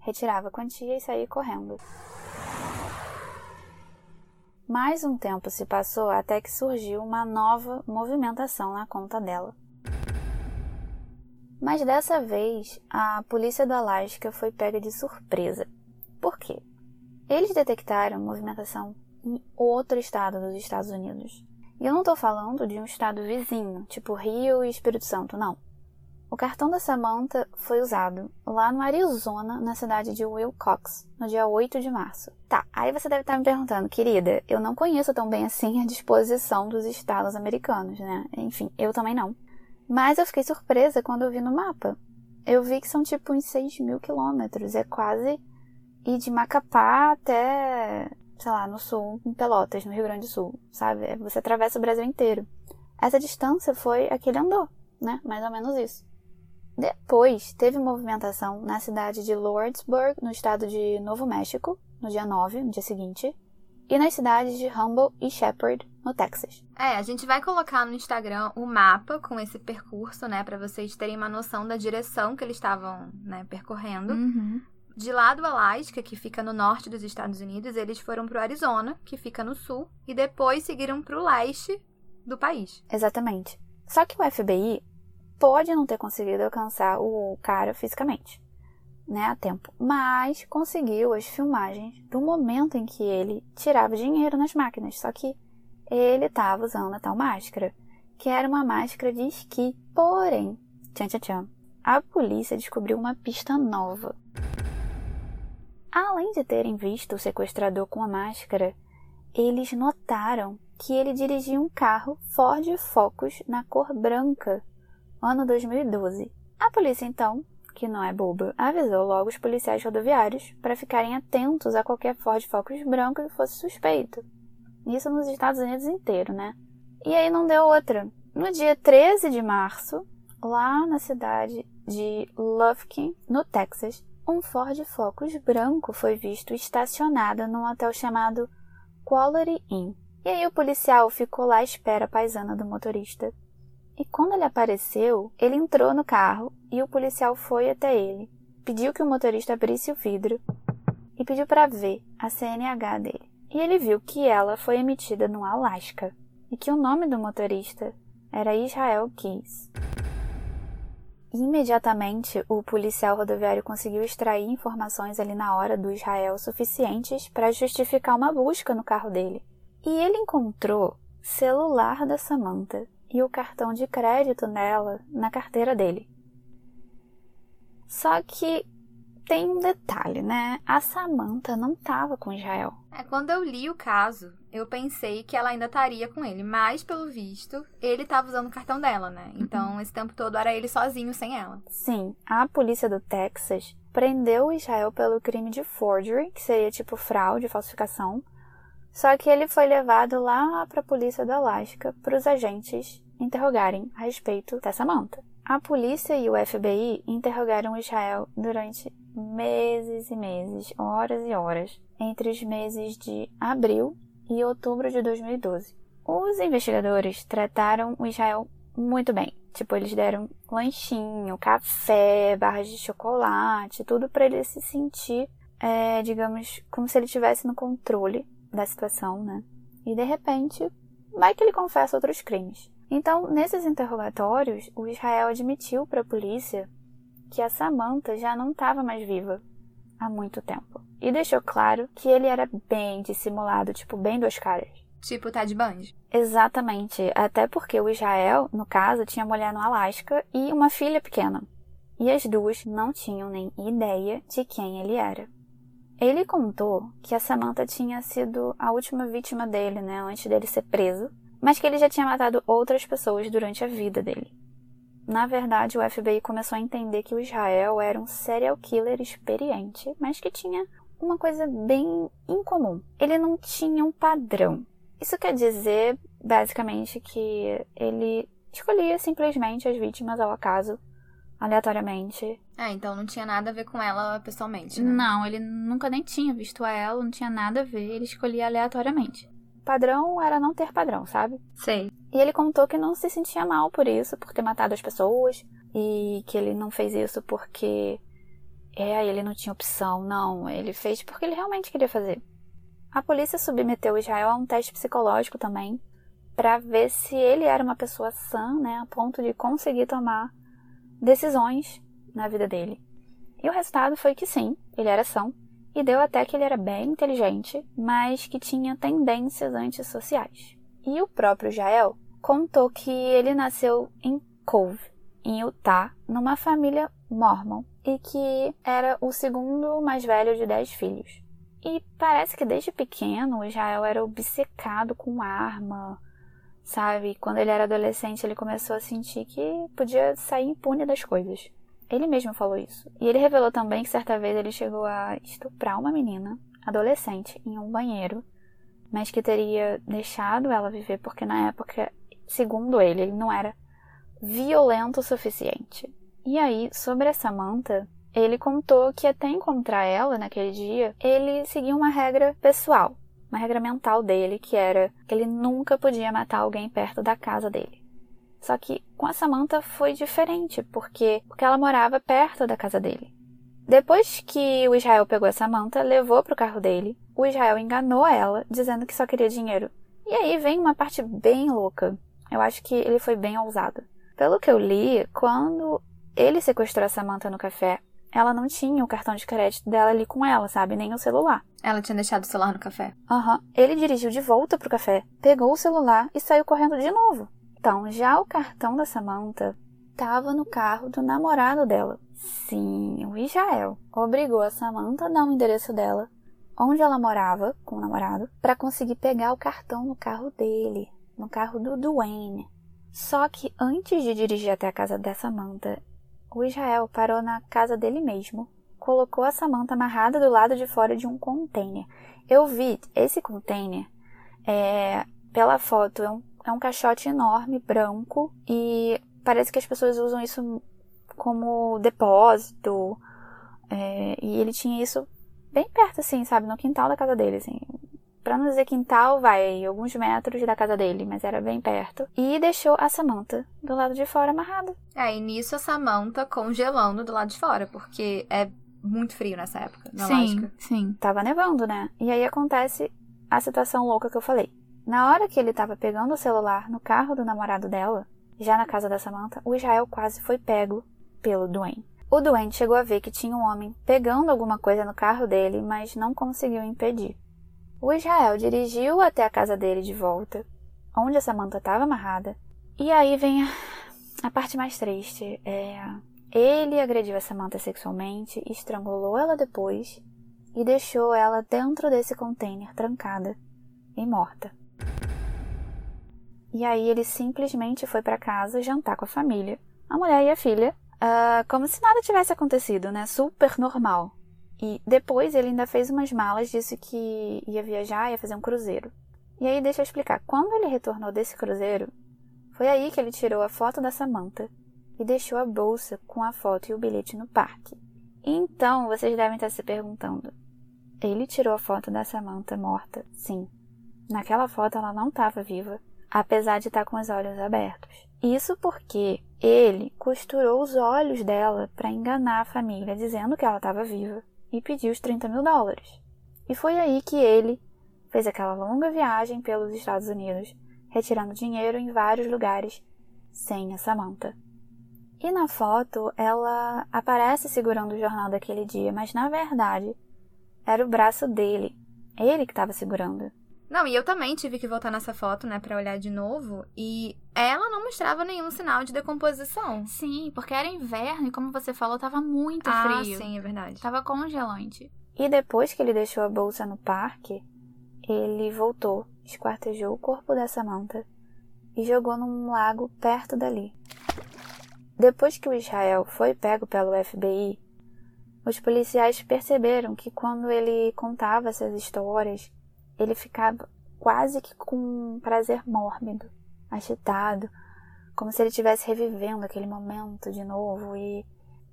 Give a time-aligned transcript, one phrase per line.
[0.00, 1.76] Retirava a quantia e saía correndo.
[4.68, 9.54] Mais um tempo se passou até que surgiu uma nova movimentação na conta dela.
[11.62, 15.68] Mas dessa vez, a polícia do Alasca foi pega de surpresa.
[16.20, 16.60] Por quê?
[17.28, 21.44] Eles detectaram movimentação em outro estado dos Estados Unidos.
[21.80, 25.56] E eu não estou falando de um estado vizinho, tipo Rio e Espírito Santo, não.
[26.28, 31.46] O cartão da Samantha foi usado lá no Arizona, na cidade de Wilcox, no dia
[31.46, 32.32] 8 de março.
[32.48, 35.86] Tá, aí você deve estar me perguntando, querida, eu não conheço tão bem assim a
[35.86, 38.24] disposição dos estados americanos, né?
[38.36, 39.36] Enfim, eu também não.
[39.88, 41.96] Mas eu fiquei surpresa quando eu vi no mapa.
[42.44, 45.40] Eu vi que são tipo uns 6 mil quilômetros, é quase
[46.04, 50.58] ir de Macapá até, sei lá, no sul, em Pelotas, no Rio Grande do Sul,
[50.72, 51.16] sabe?
[51.16, 52.46] Você atravessa o Brasil inteiro.
[53.00, 54.68] Essa distância foi a que ele andou,
[55.00, 55.20] né?
[55.24, 56.04] Mais ou menos isso.
[56.76, 62.62] Depois, teve movimentação na cidade de Lordsburg, no estado de Novo México, no dia 9,
[62.62, 63.34] no dia seguinte,
[63.88, 66.62] e nas cidades de Humboldt e Shepherd, no Texas.
[66.78, 70.96] É, a gente vai colocar no Instagram o mapa com esse percurso, né, para vocês
[70.96, 74.12] terem uma noção da direção que eles estavam, né, percorrendo.
[74.12, 74.60] Uhum.
[74.96, 78.42] De lá do Alasca, que fica no norte dos Estados Unidos, eles foram para o
[78.42, 81.80] Arizona, que fica no sul, e depois seguiram para o leste
[82.26, 82.82] do país.
[82.90, 83.58] Exatamente.
[83.86, 84.82] Só que o FBI
[85.38, 88.40] pode não ter conseguido alcançar o cara fisicamente,
[89.06, 94.54] né, a tempo, mas conseguiu as filmagens do momento em que ele tirava dinheiro nas
[94.54, 95.36] máquinas, só que
[95.90, 97.74] ele estava usando a tal máscara,
[98.18, 99.76] que era uma máscara de esqui.
[99.94, 100.58] Porém,
[100.94, 101.48] tchan tchan tchan,
[101.84, 104.16] a polícia descobriu uma pista nova.
[105.92, 108.74] Além de terem visto o sequestrador com a máscara,
[109.32, 114.62] eles notaram que ele dirigia um carro Ford Focus na cor branca
[115.22, 116.30] ano 2012.
[116.58, 117.44] A polícia, então,
[117.74, 122.42] que não é boba, avisou logo os policiais rodoviários para ficarem atentos a qualquer Ford
[122.46, 124.24] Focus branco que fosse suspeito.
[124.86, 126.54] Isso nos Estados Unidos inteiro, né?
[127.04, 128.08] E aí não deu outra.
[128.34, 130.06] No dia 13 de março,
[130.42, 137.70] lá na cidade de Lufkin, no Texas, um Ford Focus branco foi visto estacionado num
[137.70, 138.48] hotel chamado
[139.04, 139.94] Quality Inn.
[140.24, 143.32] E aí o policial ficou lá à espera paisana do motorista
[143.98, 148.30] e quando ele apareceu, ele entrou no carro e o policial foi até ele,
[148.64, 150.40] pediu que o motorista abrisse o vidro
[151.18, 153.30] e pediu para ver a CNH dele.
[153.50, 156.14] E ele viu que ela foi emitida no Alasca
[156.50, 157.94] e que o nome do motorista
[158.30, 159.70] era Israel Keys.
[161.32, 168.16] Imediatamente, o policial rodoviário conseguiu extrair informações ali na hora do Israel suficientes para justificar
[168.16, 169.42] uma busca no carro dele.
[169.84, 176.08] E ele encontrou celular da Samantha e o cartão de crédito nela na carteira dele.
[177.86, 178.66] Só que
[179.26, 180.60] tem um detalhe, né?
[180.64, 182.72] A Samantha não tava com Israel.
[182.92, 186.84] É, quando eu li o caso, eu pensei que ela ainda estaria com ele, mas
[186.84, 189.32] pelo visto, ele estava usando o cartão dela, né?
[189.34, 189.80] Então, uhum.
[189.80, 191.60] esse tempo todo era ele sozinho sem ela.
[191.68, 196.96] Sim, a polícia do Texas prendeu o Israel pelo crime de forgery, que seria tipo
[196.96, 198.22] fraude, falsificação.
[198.96, 203.92] Só que ele foi levado lá para a polícia do Alasca para os agentes interrogarem
[203.94, 205.22] a respeito dessa manta.
[205.44, 212.30] A polícia e o FBI interrogaram Israel durante meses e meses, horas e horas, entre
[212.30, 213.94] os meses de abril
[214.30, 215.76] e outubro de 2012.
[216.02, 219.30] Os investigadores trataram o Israel muito bem.
[219.52, 225.28] Tipo, eles deram lanchinho, café, barras de chocolate, tudo para ele se sentir,
[225.60, 228.24] é, digamos, como se ele estivesse no controle
[228.56, 229.44] da situação, né?
[229.84, 230.68] E de repente,
[231.12, 232.70] vai que ele confessa outros crimes.
[232.90, 236.68] Então, nesses interrogatórios, o Israel admitiu para a polícia
[237.30, 239.42] que a Samantha já não estava mais viva
[239.98, 240.80] há muito tempo.
[241.00, 244.68] E deixou claro que ele era bem dissimulado, tipo, bem dos caras.
[245.00, 245.94] Tipo Ted Bundy.
[246.12, 247.12] Exatamente.
[247.14, 251.42] Até porque o Israel, no caso, tinha mulher no Alasca e uma filha pequena.
[251.98, 255.28] E as duas não tinham nem ideia de quem ele era.
[255.98, 260.62] Ele contou que a Samantha tinha sido a última vítima dele, né, antes dele ser
[260.62, 261.10] preso,
[261.40, 264.30] mas que ele já tinha matado outras pessoas durante a vida dele.
[265.06, 269.94] Na verdade, o FBI começou a entender que o Israel era um serial killer experiente,
[269.98, 270.66] mas que tinha
[271.00, 272.82] uma coisa bem incomum.
[272.98, 274.66] Ele não tinha um padrão.
[275.00, 280.78] Isso quer dizer, basicamente, que ele escolhia simplesmente as vítimas ao acaso,
[281.38, 282.40] aleatoriamente.
[282.56, 284.90] É, então não tinha nada a ver com ela pessoalmente, né?
[284.90, 289.28] Não, ele nunca nem tinha visto ela, não tinha nada a ver, ele escolhia aleatoriamente
[289.66, 291.40] padrão era não ter padrão, sabe?
[291.56, 291.90] Sei.
[292.12, 295.44] E ele contou que não se sentia mal por isso, por ter matado as pessoas,
[295.74, 298.00] e que ele não fez isso porque
[298.76, 302.22] é, ele não tinha opção, não, ele fez porque ele realmente queria fazer.
[302.92, 305.80] A polícia submeteu Israel a um teste psicológico também,
[306.36, 310.30] para ver se ele era uma pessoa sã, né, a ponto de conseguir tomar
[311.00, 311.82] decisões
[312.14, 312.80] na vida dele.
[313.42, 315.32] E o resultado foi que sim, ele era são,
[315.74, 320.56] e deu até que ele era bem inteligente, mas que tinha tendências antissociais.
[320.86, 324.80] E o próprio Jael contou que ele nasceu em Cove,
[325.24, 331.22] em Utah, numa família mormon, e que era o segundo mais velho de dez filhos.
[331.64, 336.00] E parece que desde pequeno o Israel era obcecado com arma,
[336.66, 337.14] sabe?
[337.14, 339.40] Quando ele era adolescente, ele começou a sentir que
[339.76, 341.48] podia sair impune das coisas.
[341.88, 342.90] Ele mesmo falou isso.
[343.00, 347.56] E ele revelou também que certa vez ele chegou a estuprar uma menina, adolescente, em
[347.56, 348.24] um banheiro,
[348.92, 351.92] mas que teria deixado ela viver porque na época,
[352.26, 353.54] segundo ele, ele não era
[354.20, 355.88] violento o suficiente.
[356.24, 361.76] E aí, sobre essa manta, ele contou que até encontrar ela naquele dia, ele seguia
[361.76, 362.96] uma regra pessoal,
[363.30, 367.50] uma regra mental dele, que era que ele nunca podia matar alguém perto da casa
[367.50, 367.82] dele.
[368.40, 373.12] Só que com a Samantha foi diferente, porque, porque ela morava perto da casa dele.
[373.66, 378.06] Depois que o Israel pegou a Samantha, levou para o carro dele, o Israel enganou
[378.06, 379.68] ela, dizendo que só queria dinheiro.
[380.06, 381.98] E aí vem uma parte bem louca.
[382.30, 383.82] Eu acho que ele foi bem ousado.
[384.16, 385.82] Pelo que eu li, quando
[386.14, 387.80] ele sequestrou a Samantha no café,
[388.16, 390.74] ela não tinha o cartão de crédito dela ali com ela, sabe?
[390.74, 391.44] Nem o celular.
[391.62, 392.94] Ela tinha deixado o celular no café?
[393.10, 393.34] Aham.
[393.34, 393.50] Uhum.
[393.54, 397.28] Ele dirigiu de volta pro café, pegou o celular e saiu correndo de novo.
[397.58, 399.54] Então, já o cartão da Samantha
[399.90, 402.00] estava no carro do namorado dela.
[402.14, 406.08] Sim, o Israel obrigou a Samantha a dar o endereço dela,
[406.58, 411.28] onde ela morava com o namorado, para conseguir pegar o cartão no carro dele, no
[411.28, 412.48] carro do Duane.
[412.90, 415.82] Só que antes de dirigir até a casa da Samantha,
[416.36, 420.96] o Israel parou na casa dele mesmo, colocou a Samantha amarrada do lado de fora
[420.96, 421.84] de um container.
[422.28, 423.86] Eu vi esse container,
[424.46, 429.98] é, pela foto, é um é um caixote enorme, branco, e parece que as pessoas
[429.98, 430.62] usam isso
[431.16, 432.96] como depósito.
[433.68, 435.08] É, e ele tinha isso
[435.50, 436.46] bem perto, assim, sabe?
[436.46, 437.58] No quintal da casa dele, assim.
[438.26, 442.08] Pra não dizer quintal, vai alguns metros da casa dele, mas era bem perto.
[442.16, 444.74] E deixou a Samantha do lado de fora amarrada.
[444.96, 448.50] É, e nisso a Samantha congelando do lado de fora, porque é
[448.82, 451.88] muito frio nessa época, na sim, Sim, tava nevando, né?
[452.00, 452.90] E aí acontece
[453.30, 454.52] a situação louca que eu falei.
[454.84, 458.08] Na hora que ele estava pegando o celular no carro do namorado dela,
[458.40, 460.84] já na casa da Samantha, o Israel quase foi pego
[461.22, 461.86] pelo Duane.
[462.10, 465.62] O Duane chegou a ver que tinha um homem pegando alguma coisa no carro dele,
[465.62, 467.16] mas não conseguiu impedir.
[467.80, 470.46] O Israel dirigiu até a casa dele de volta,
[470.96, 472.36] onde a Samantha estava amarrada.
[472.78, 473.48] E aí vem a,
[474.22, 475.40] a parte mais triste.
[475.44, 475.78] É,
[476.32, 480.02] Ele agrediu a Samantha sexualmente, estrangulou ela depois
[480.54, 483.36] e deixou ela dentro desse container trancada
[483.94, 484.50] e morta.
[486.52, 489.58] E aí ele simplesmente foi para casa jantar com a família,
[489.90, 493.04] a mulher e a filha, uh, como se nada tivesse acontecido, né?
[493.04, 494.15] Super normal.
[494.60, 498.90] E depois ele ainda fez umas malas, disse que ia viajar, ia fazer um cruzeiro.
[499.38, 500.22] E aí deixa eu explicar.
[500.26, 501.92] Quando ele retornou desse cruzeiro,
[502.52, 504.48] foi aí que ele tirou a foto da Samantha
[504.98, 507.76] e deixou a bolsa com a foto e o bilhete no parque.
[508.24, 510.32] Então, vocês devem estar se perguntando:
[511.02, 513.04] ele tirou a foto da Samantha morta?
[513.12, 513.46] Sim.
[514.08, 515.78] Naquela foto ela não estava viva,
[516.10, 517.90] apesar de estar com os olhos abertos.
[518.22, 523.84] Isso porque ele costurou os olhos dela para enganar a família, dizendo que ela estava
[523.84, 525.88] viva e pediu os 30 mil dólares.
[526.48, 527.60] E foi aí que ele
[528.10, 530.54] fez aquela longa viagem pelos Estados Unidos,
[530.88, 532.82] retirando dinheiro em vários lugares
[533.32, 534.36] sem a Samantha.
[535.20, 539.94] E na foto ela aparece segurando o jornal daquele dia, mas na verdade
[540.64, 541.76] era o braço dele,
[542.18, 543.30] ele que estava segurando.
[543.68, 547.16] Não, e eu também tive que voltar nessa foto, né, para olhar de novo, e
[547.34, 549.86] ela não mostrava nenhum sinal de decomposição.
[549.86, 553.18] Sim, porque era inverno e como você falou, tava muito ah, frio.
[553.18, 553.80] sim, é verdade.
[553.80, 554.90] Tava congelante.
[555.18, 557.42] E depois que ele deixou a bolsa no parque,
[558.08, 561.04] ele voltou, esquartejou o corpo da Samantha
[561.76, 563.74] e jogou num lago perto dali.
[564.98, 567.58] Depois que o Israel foi pego pelo FBI,
[568.46, 572.50] os policiais perceberam que quando ele contava essas histórias,
[572.98, 576.30] ele ficava quase que com um prazer mórbido,
[576.70, 577.48] agitado,
[578.14, 581.24] como se ele estivesse revivendo aquele momento de novo e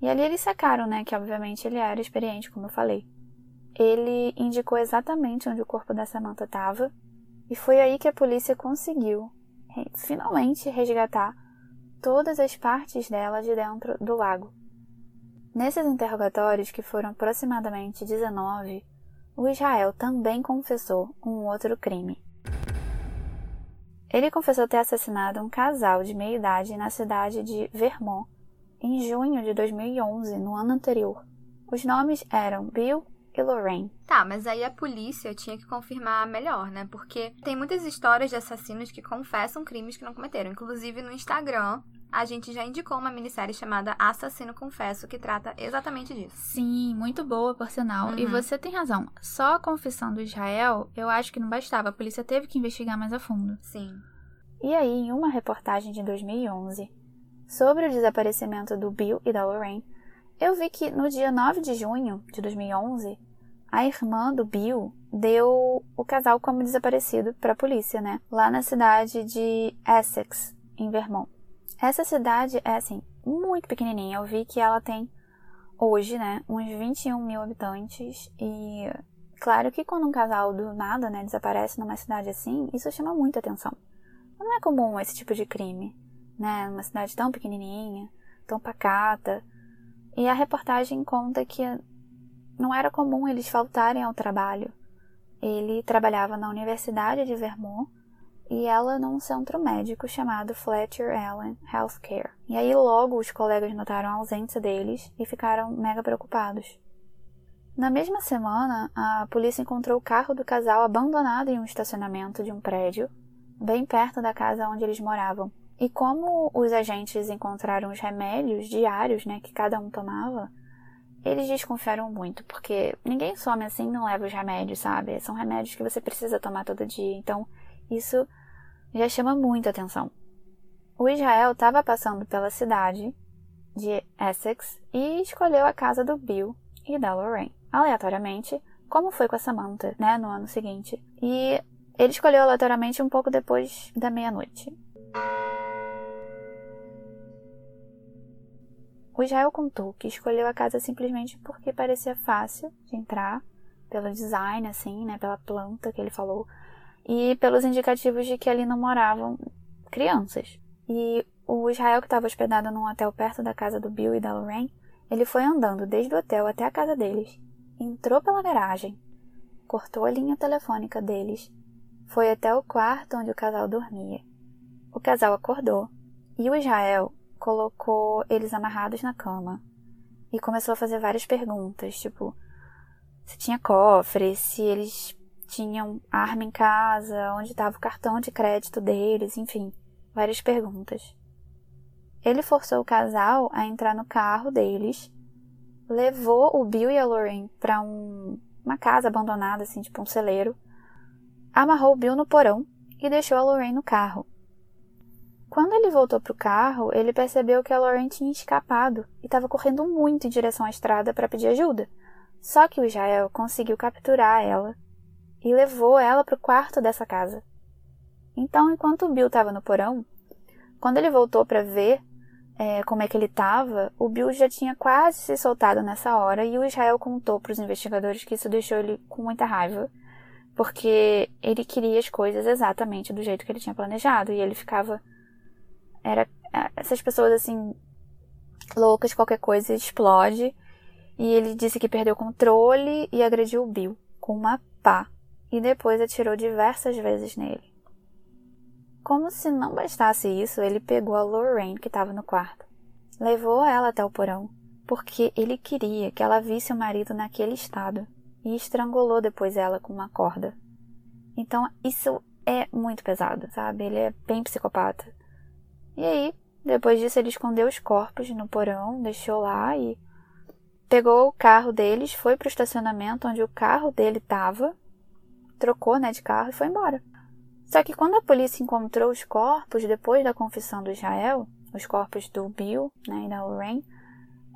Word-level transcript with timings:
e 0.02 0.10
ali 0.10 0.22
eles 0.22 0.42
sacaram, 0.42 0.86
né, 0.86 1.06
que 1.06 1.16
obviamente 1.16 1.66
ele 1.66 1.78
era 1.78 2.02
experiente, 2.02 2.52
como 2.52 2.66
eu 2.66 2.70
falei. 2.70 3.08
Ele 3.74 4.34
indicou 4.36 4.78
exatamente 4.78 5.48
onde 5.48 5.62
o 5.62 5.66
corpo 5.66 5.94
da 5.94 6.06
Samantha 6.06 6.44
estava 6.44 6.92
e 7.50 7.56
foi 7.56 7.80
aí 7.80 7.98
que 7.98 8.10
a 8.10 8.14
polícia 8.14 8.54
conseguiu 8.54 9.32
finalmente 9.96 10.70
resgatar 10.70 11.34
todas 12.02 12.38
as 12.38 12.58
partes 12.58 13.10
dela 13.10 13.42
de 13.42 13.56
dentro 13.56 13.98
do 13.98 14.16
lago. 14.16 14.54
Nesses 15.56 15.86
interrogatórios, 15.86 16.70
que 16.70 16.82
foram 16.82 17.12
aproximadamente 17.12 18.04
19, 18.04 18.86
o 19.36 19.48
Israel 19.48 19.94
também 19.94 20.42
confessou 20.42 21.16
um 21.26 21.46
outro 21.46 21.78
crime. 21.78 22.22
Ele 24.12 24.30
confessou 24.30 24.68
ter 24.68 24.78
assassinado 24.78 25.42
um 25.42 25.50
casal 25.50 26.04
de 26.04 26.14
meia 26.14 26.38
idade 26.38 26.78
na 26.78 26.90
cidade 26.90 27.42
de 27.42 27.68
Vermont 27.74 28.30
em 28.80 29.08
junho 29.08 29.42
de 29.44 29.54
2011, 29.54 30.38
no 30.38 30.56
ano 30.56 30.74
anterior. 30.74 31.26
Os 31.72 31.84
nomes 31.84 32.24
eram 32.30 32.66
Bill 32.66 33.04
e 33.34 33.42
Lorraine. 33.42 33.92
Tá, 34.06 34.24
mas 34.24 34.46
aí 34.46 34.64
a 34.64 34.70
polícia 34.70 35.34
tinha 35.34 35.58
que 35.58 35.66
confirmar 35.66 36.28
melhor, 36.28 36.70
né? 36.70 36.88
Porque 36.92 37.34
tem 37.44 37.56
muitas 37.56 37.84
histórias 37.84 38.30
de 38.30 38.36
assassinos 38.36 38.92
que 38.92 39.02
confessam 39.02 39.64
crimes 39.64 39.98
que 39.98 40.06
não 40.06 40.14
cometeram. 40.14 40.52
Inclusive 40.52 41.02
no 41.02 41.12
Instagram, 41.12 41.82
a 42.14 42.26
gente 42.26 42.54
já 42.54 42.64
indicou 42.64 42.98
uma 42.98 43.10
minissérie 43.10 43.56
chamada 43.56 43.96
Assassino 43.98 44.54
Confesso, 44.54 45.08
que 45.08 45.18
trata 45.18 45.54
exatamente 45.58 46.14
disso. 46.14 46.36
Sim, 46.38 46.94
muito 46.94 47.24
boa, 47.26 47.56
por 47.56 47.72
sinal. 47.72 48.10
Uhum. 48.10 48.20
E 48.20 48.26
você 48.28 48.56
tem 48.56 48.72
razão. 48.72 49.08
Só 49.20 49.56
a 49.56 49.60
confissão 49.60 50.14
do 50.14 50.22
Israel, 50.22 50.92
eu 50.96 51.10
acho 51.10 51.34
que 51.34 51.40
não 51.40 51.50
bastava. 51.50 51.90
A 51.90 51.94
polícia 51.94 52.24
teve 52.24 52.46
que 52.46 52.60
investigar 52.60 52.98
mais 52.98 53.12
a 53.12 53.20
fundo. 53.20 53.58
Sim. 53.62 53.92
E 54.62 54.74
aí, 54.76 54.88
em 54.88 55.12
uma 55.12 55.30
reportagem 55.30 55.92
de 55.92 56.04
2011 56.04 56.88
sobre 57.48 57.88
o 57.88 57.90
desaparecimento 57.90 58.78
do 58.78 58.92
Bill 58.92 59.20
e 59.26 59.34
da 59.34 59.44
Lorraine, 59.44 59.84
eu 60.40 60.56
vi 60.56 60.70
que 60.70 60.92
no 60.92 61.10
dia 61.10 61.32
9 61.32 61.62
de 61.62 61.74
junho 61.74 62.24
de 62.32 62.42
2011, 62.42 63.18
a 63.72 63.86
irmã 63.86 64.32
do 64.32 64.46
Bill 64.46 64.94
deu 65.12 65.84
o 65.98 66.06
casal 66.06 66.40
como 66.40 66.64
desaparecido 66.64 67.34
para 67.42 67.54
a 67.54 67.56
polícia, 67.56 68.00
né? 68.00 68.22
Lá 68.32 68.52
na 68.52 68.62
cidade 68.62 69.24
de 69.24 69.76
Essex, 69.88 70.56
em 70.78 70.92
Vermont. 70.92 71.28
Essa 71.82 72.04
cidade 72.04 72.62
é, 72.64 72.76
assim, 72.76 73.02
muito 73.26 73.68
pequenininha. 73.68 74.18
Eu 74.18 74.26
vi 74.26 74.46
que 74.46 74.60
ela 74.60 74.80
tem, 74.80 75.10
hoje, 75.78 76.18
né, 76.18 76.42
uns 76.48 76.66
21 76.66 77.20
mil 77.22 77.42
habitantes. 77.42 78.30
E, 78.40 78.90
claro 79.40 79.72
que 79.72 79.84
quando 79.84 80.08
um 80.08 80.12
casal 80.12 80.54
do 80.54 80.74
nada, 80.74 81.10
né, 81.10 81.24
desaparece 81.24 81.80
numa 81.80 81.98
cidade 81.98 82.30
assim, 82.30 82.70
isso 82.74 82.92
chama 82.92 83.14
muita 83.14 83.40
atenção. 83.40 83.76
Não 84.40 84.56
é 84.56 84.60
comum 84.60 85.00
esse 85.00 85.16
tipo 85.16 85.34
de 85.34 85.46
crime, 85.46 85.96
né, 86.38 86.70
numa 86.70 86.84
cidade 86.84 87.16
tão 87.16 87.32
pequenininha, 87.32 88.10
tão 88.48 88.60
pacata. 88.60 89.44
E 90.16 90.28
a 90.28 90.34
reportagem 90.34 91.04
conta 91.04 91.46
que 91.46 91.64
não 92.58 92.74
era 92.74 92.92
comum 92.92 93.28
eles 93.28 93.48
faltarem 93.48 94.04
ao 94.04 94.14
trabalho. 94.14 94.72
Ele 95.42 95.84
trabalhava 95.84 96.38
na 96.38 96.50
Universidade 96.50 97.26
de 97.26 97.36
Vermont 97.36 97.90
e 98.54 98.68
ela 98.68 99.00
num 99.00 99.20
centro 99.20 99.58
médico 99.58 100.08
chamado 100.08 100.54
Fletcher 100.54 101.12
Allen 101.18 101.58
Healthcare. 101.74 102.30
E 102.48 102.56
aí 102.56 102.74
logo 102.76 103.18
os 103.18 103.32
colegas 103.32 103.74
notaram 103.74 104.10
a 104.10 104.14
ausência 104.14 104.62
deles 104.62 105.12
e 105.18 105.26
ficaram 105.26 105.72
mega 105.72 106.04
preocupados. 106.04 106.80
Na 107.76 107.90
mesma 107.90 108.22
semana, 108.22 108.92
a 108.96 109.28
polícia 109.32 109.64
encontrou 109.64 109.98
o 109.98 110.02
carro 110.02 110.36
do 110.36 110.46
casal 110.46 110.84
abandonado 110.84 111.50
em 111.50 111.60
um 111.60 111.66
estacionamento 111.66 112.44
de 112.44 112.52
um 112.52 112.62
prédio, 112.62 113.10
bem 113.60 113.84
perto 113.88 114.22
da 114.22 114.34
casa 114.34 114.70
onde 114.70 114.84
eles 114.84 115.00
moravam. 115.00 115.52
E 115.80 115.90
como 115.90 116.52
os 116.54 116.72
agentes 116.72 117.32
encontraram 117.32 117.90
os 117.90 118.00
remédios 118.00 118.68
diários, 118.70 119.26
né, 119.26 119.40
que 119.42 119.52
cada 119.52 119.80
um 119.80 119.90
tomava, 119.90 120.52
eles 121.26 121.48
desconfiaram 121.48 122.12
muito, 122.12 122.44
porque 122.46 122.96
ninguém 123.04 123.36
some 123.36 123.66
assim 123.66 123.90
não 123.90 124.06
leva 124.06 124.28
os 124.28 124.34
remédios, 124.34 124.78
sabe? 124.78 125.20
São 125.20 125.34
remédios 125.34 125.74
que 125.74 125.82
você 125.82 126.00
precisa 126.00 126.40
tomar 126.40 126.64
todo 126.64 126.86
dia. 126.86 127.18
Então, 127.18 127.48
isso 127.90 128.28
já 128.94 129.10
chama 129.10 129.36
muita 129.36 129.70
atenção. 129.70 130.12
O 130.98 131.10
Israel 131.10 131.52
estava 131.52 131.84
passando 131.84 132.26
pela 132.26 132.50
cidade 132.50 133.14
de 133.76 134.04
Essex 134.20 134.80
e 134.94 135.22
escolheu 135.22 135.66
a 135.66 135.74
casa 135.74 136.04
do 136.04 136.18
Bill 136.18 136.56
e 136.88 137.00
da 137.00 137.14
Lorraine, 137.14 137.56
aleatoriamente, 137.72 138.62
como 138.88 139.12
foi 139.12 139.28
com 139.28 139.36
a 139.36 139.40
Samantha, 139.40 139.96
né, 139.98 140.18
no 140.18 140.28
ano 140.28 140.48
seguinte. 140.48 141.04
E 141.22 141.60
ele 141.98 142.12
escolheu 142.12 142.44
aleatoriamente 142.44 143.02
um 143.02 143.10
pouco 143.10 143.32
depois 143.32 143.92
da 143.96 144.10
meia-noite. 144.10 144.72
O 149.16 149.22
Israel 149.22 149.52
contou 149.52 149.94
que 149.94 150.08
escolheu 150.08 150.48
a 150.48 150.54
casa 150.54 150.80
simplesmente 150.80 151.38
porque 151.40 151.72
parecia 151.72 152.16
fácil 152.16 152.72
de 152.86 152.96
entrar, 152.96 153.44
pelo 153.90 154.12
design, 154.12 154.68
assim, 154.68 155.06
né, 155.06 155.20
pela 155.20 155.38
planta 155.38 155.92
que 155.92 156.02
ele 156.02 156.10
falou, 156.10 156.48
e 157.06 157.36
pelos 157.36 157.66
indicativos 157.66 158.26
de 158.26 158.38
que 158.38 158.50
ali 158.50 158.66
não 158.66 158.78
moravam 158.78 159.38
crianças. 159.92 160.60
E 160.88 161.26
o 161.46 161.70
Israel, 161.70 162.02
que 162.02 162.08
estava 162.08 162.26
hospedado 162.26 162.72
num 162.72 162.90
hotel 162.90 163.12
perto 163.12 163.44
da 163.44 163.54
casa 163.54 163.80
do 163.80 163.90
Bill 163.90 164.16
e 164.16 164.20
da 164.20 164.34
Lorraine, 164.34 164.74
ele 165.10 165.26
foi 165.26 165.44
andando 165.44 165.86
desde 165.86 166.14
o 166.14 166.18
hotel 166.18 166.48
até 166.48 166.64
a 166.64 166.72
casa 166.72 166.96
deles, 166.96 167.40
entrou 167.80 168.22
pela 168.22 168.42
garagem, 168.42 169.00
cortou 169.68 170.06
a 170.06 170.12
linha 170.12 170.38
telefônica 170.38 171.02
deles, 171.02 171.52
foi 172.08 172.32
até 172.32 172.54
o 172.54 172.64
quarto 172.64 173.18
onde 173.18 173.32
o 173.32 173.36
casal 173.36 173.68
dormia. 173.68 174.22
O 174.92 175.00
casal 175.00 175.34
acordou 175.34 175.90
e 176.38 176.50
o 176.50 176.56
Israel 176.56 177.14
colocou 177.38 178.24
eles 178.30 178.54
amarrados 178.54 179.02
na 179.02 179.14
cama 179.14 179.62
e 180.32 180.40
começou 180.40 180.74
a 180.74 180.78
fazer 180.78 181.00
várias 181.00 181.26
perguntas, 181.26 182.00
tipo 182.00 182.36
se 183.26 183.38
tinha 183.38 183.60
cofre, 183.60 184.36
se 184.36 184.62
eles 184.62 185.16
tinham 185.54 186.02
arma 186.12 186.44
em 186.44 186.52
casa, 186.52 187.34
onde 187.36 187.52
estava 187.52 187.78
o 187.78 187.80
cartão 187.80 188.20
de 188.20 188.32
crédito 188.32 188.82
deles, 188.82 189.38
enfim, 189.38 189.72
várias 190.14 190.42
perguntas. 190.42 191.16
ele 192.24 192.42
forçou 192.42 192.80
o 192.80 192.86
casal 192.86 193.50
a 193.54 193.66
entrar 193.66 193.94
no 193.94 194.06
carro 194.06 194.50
deles, 194.50 195.12
levou 195.90 196.50
o 196.56 196.66
Bill 196.66 196.90
e 196.90 196.98
a 196.98 197.06
Lorraine 197.06 197.50
para 197.60 197.82
um, 197.82 198.40
uma 198.66 198.78
casa 198.78 199.10
abandonada, 199.10 199.64
assim, 199.64 199.82
tipo 199.82 200.02
um 200.02 200.06
celeiro, 200.06 200.56
amarrou 201.54 201.94
o 201.94 201.98
Bill 201.98 202.16
no 202.16 202.26
porão 202.26 202.66
e 203.00 203.10
deixou 203.10 203.38
a 203.38 203.44
Lorraine 203.44 203.76
no 203.76 203.84
carro. 203.84 204.26
Quando 205.50 205.74
ele 205.74 205.92
voltou 205.92 206.20
para 206.20 206.32
o 206.32 206.36
carro, 206.36 206.92
ele 206.94 207.14
percebeu 207.14 207.62
que 207.62 207.72
a 207.72 207.80
Lorraine 207.80 208.10
tinha 208.10 208.32
escapado 208.32 209.06
e 209.22 209.28
estava 209.28 209.48
correndo 209.48 209.86
muito 209.86 210.26
em 210.26 210.30
direção 210.30 210.66
à 210.66 210.70
estrada 210.70 211.14
para 211.14 211.30
pedir 211.30 211.48
ajuda. 211.48 211.88
Só 212.42 212.68
que 212.68 212.82
o 212.82 212.86
Israel 212.86 213.30
conseguiu 213.30 213.78
capturar 213.78 214.44
ela 214.44 214.76
e 215.44 215.54
levou 215.54 216.00
ela 216.00 216.24
para 216.24 216.36
o 216.36 216.40
quarto 216.40 216.82
dessa 216.82 217.06
casa. 217.06 217.44
Então, 218.36 218.72
enquanto 218.72 219.06
o 219.06 219.14
Bill 219.14 219.28
estava 219.28 219.52
no 219.52 219.62
porão, 219.62 220.06
quando 220.80 220.98
ele 220.98 221.10
voltou 221.10 221.46
para 221.46 221.64
ver 221.64 222.02
é, 222.58 222.84
como 222.84 223.02
é 223.02 223.08
que 223.08 223.18
ele 223.18 223.26
estava, 223.26 223.92
o 223.98 224.10
Bill 224.10 224.32
já 224.32 224.48
tinha 224.48 224.76
quase 224.76 225.20
se 225.20 225.38
soltado 225.38 225.82
nessa 225.82 226.18
hora 226.18 226.46
e 226.46 226.58
o 226.58 226.64
Israel 226.64 226.98
contou 226.98 227.40
para 227.40 227.52
os 227.52 227.60
investigadores 227.60 228.24
que 228.24 228.36
isso 228.36 228.50
deixou 228.50 228.78
ele 228.78 229.00
com 229.10 229.24
muita 229.24 229.46
raiva, 229.46 229.90
porque 230.56 231.30
ele 231.42 231.66
queria 231.66 232.00
as 232.00 232.10
coisas 232.10 232.46
exatamente 232.46 233.12
do 233.12 233.22
jeito 233.22 233.46
que 233.46 233.52
ele 233.52 233.60
tinha 233.60 233.76
planejado 233.76 234.32
e 234.32 234.40
ele 234.40 234.56
ficava 234.56 235.02
era 236.04 236.28
é, 236.54 236.70
essas 236.76 237.02
pessoas 237.02 237.32
assim 237.32 237.74
loucas, 238.76 239.14
qualquer 239.14 239.40
coisa 239.40 239.74
explode. 239.74 240.56
E 241.18 241.28
ele 241.28 241.54
disse 241.54 241.80
que 241.80 241.88
perdeu 241.88 242.14
o 242.14 242.18
controle 242.18 243.08
e 243.12 243.22
agrediu 243.22 243.64
o 243.64 243.68
Bill 243.68 243.98
com 244.20 244.36
uma 244.36 244.60
pá 244.82 245.08
e 245.54 245.62
depois 245.62 246.02
atirou 246.02 246.36
diversas 246.36 246.98
vezes 246.98 247.38
nele. 247.38 247.62
Como 249.04 249.30
se 249.30 249.52
não 249.52 249.76
bastasse 249.76 250.28
isso, 250.28 250.60
ele 250.62 250.80
pegou 250.80 251.16
a 251.16 251.22
Lorraine 251.22 251.80
que 251.80 251.88
estava 251.88 252.12
no 252.12 252.24
quarto, 252.24 252.66
levou 253.20 253.64
ela 253.64 253.90
até 253.90 254.04
o 254.04 254.10
porão, 254.10 254.50
porque 254.88 255.32
ele 255.38 255.56
queria 255.56 256.12
que 256.12 256.24
ela 256.24 256.42
visse 256.42 256.74
o 256.74 256.76
marido 256.76 257.14
naquele 257.14 257.54
estado 257.54 258.08
e 258.44 258.56
estrangulou 258.56 259.22
depois 259.22 259.56
ela 259.56 259.80
com 259.80 259.94
uma 259.94 260.10
corda. 260.10 260.58
Então, 261.38 261.70
isso 261.84 262.20
é 262.48 262.68
muito 262.72 263.04
pesado, 263.04 263.48
sabe? 263.52 263.84
Ele 263.84 264.00
é 264.00 264.14
bem 264.26 264.42
psicopata. 264.42 265.06
E 265.96 266.04
aí, 266.04 266.34
depois 266.66 267.00
disso, 267.00 267.20
ele 267.20 267.30
escondeu 267.30 267.68
os 267.68 267.78
corpos 267.78 268.28
no 268.32 268.48
porão, 268.48 269.04
deixou 269.04 269.42
lá 269.42 269.78
e 269.78 270.00
pegou 270.90 271.28
o 271.28 271.34
carro 271.34 271.72
deles, 271.72 272.12
foi 272.12 272.36
pro 272.36 272.48
estacionamento 272.48 273.28
onde 273.28 273.44
o 273.44 273.48
carro 273.48 273.92
dele 273.92 274.18
estava, 274.18 274.76
trocou, 275.64 275.98
né, 275.98 276.12
de 276.12 276.22
carro 276.22 276.50
e 276.50 276.54
foi 276.54 276.68
embora. 276.68 277.02
Só 277.66 277.82
que 277.82 277.94
quando 277.94 278.16
a 278.16 278.22
polícia 278.22 278.62
encontrou 278.62 279.10
os 279.10 279.24
corpos 279.24 279.86
depois 279.86 280.22
da 280.22 280.34
confissão 280.34 280.84
do 280.84 280.92
Israel, 280.92 281.48
os 281.74 281.86
corpos 281.86 282.28
do 282.28 282.50
Bill 282.50 282.92
né, 283.08 283.24
e 283.26 283.30
da 283.30 283.46
Lorraine, 283.46 283.86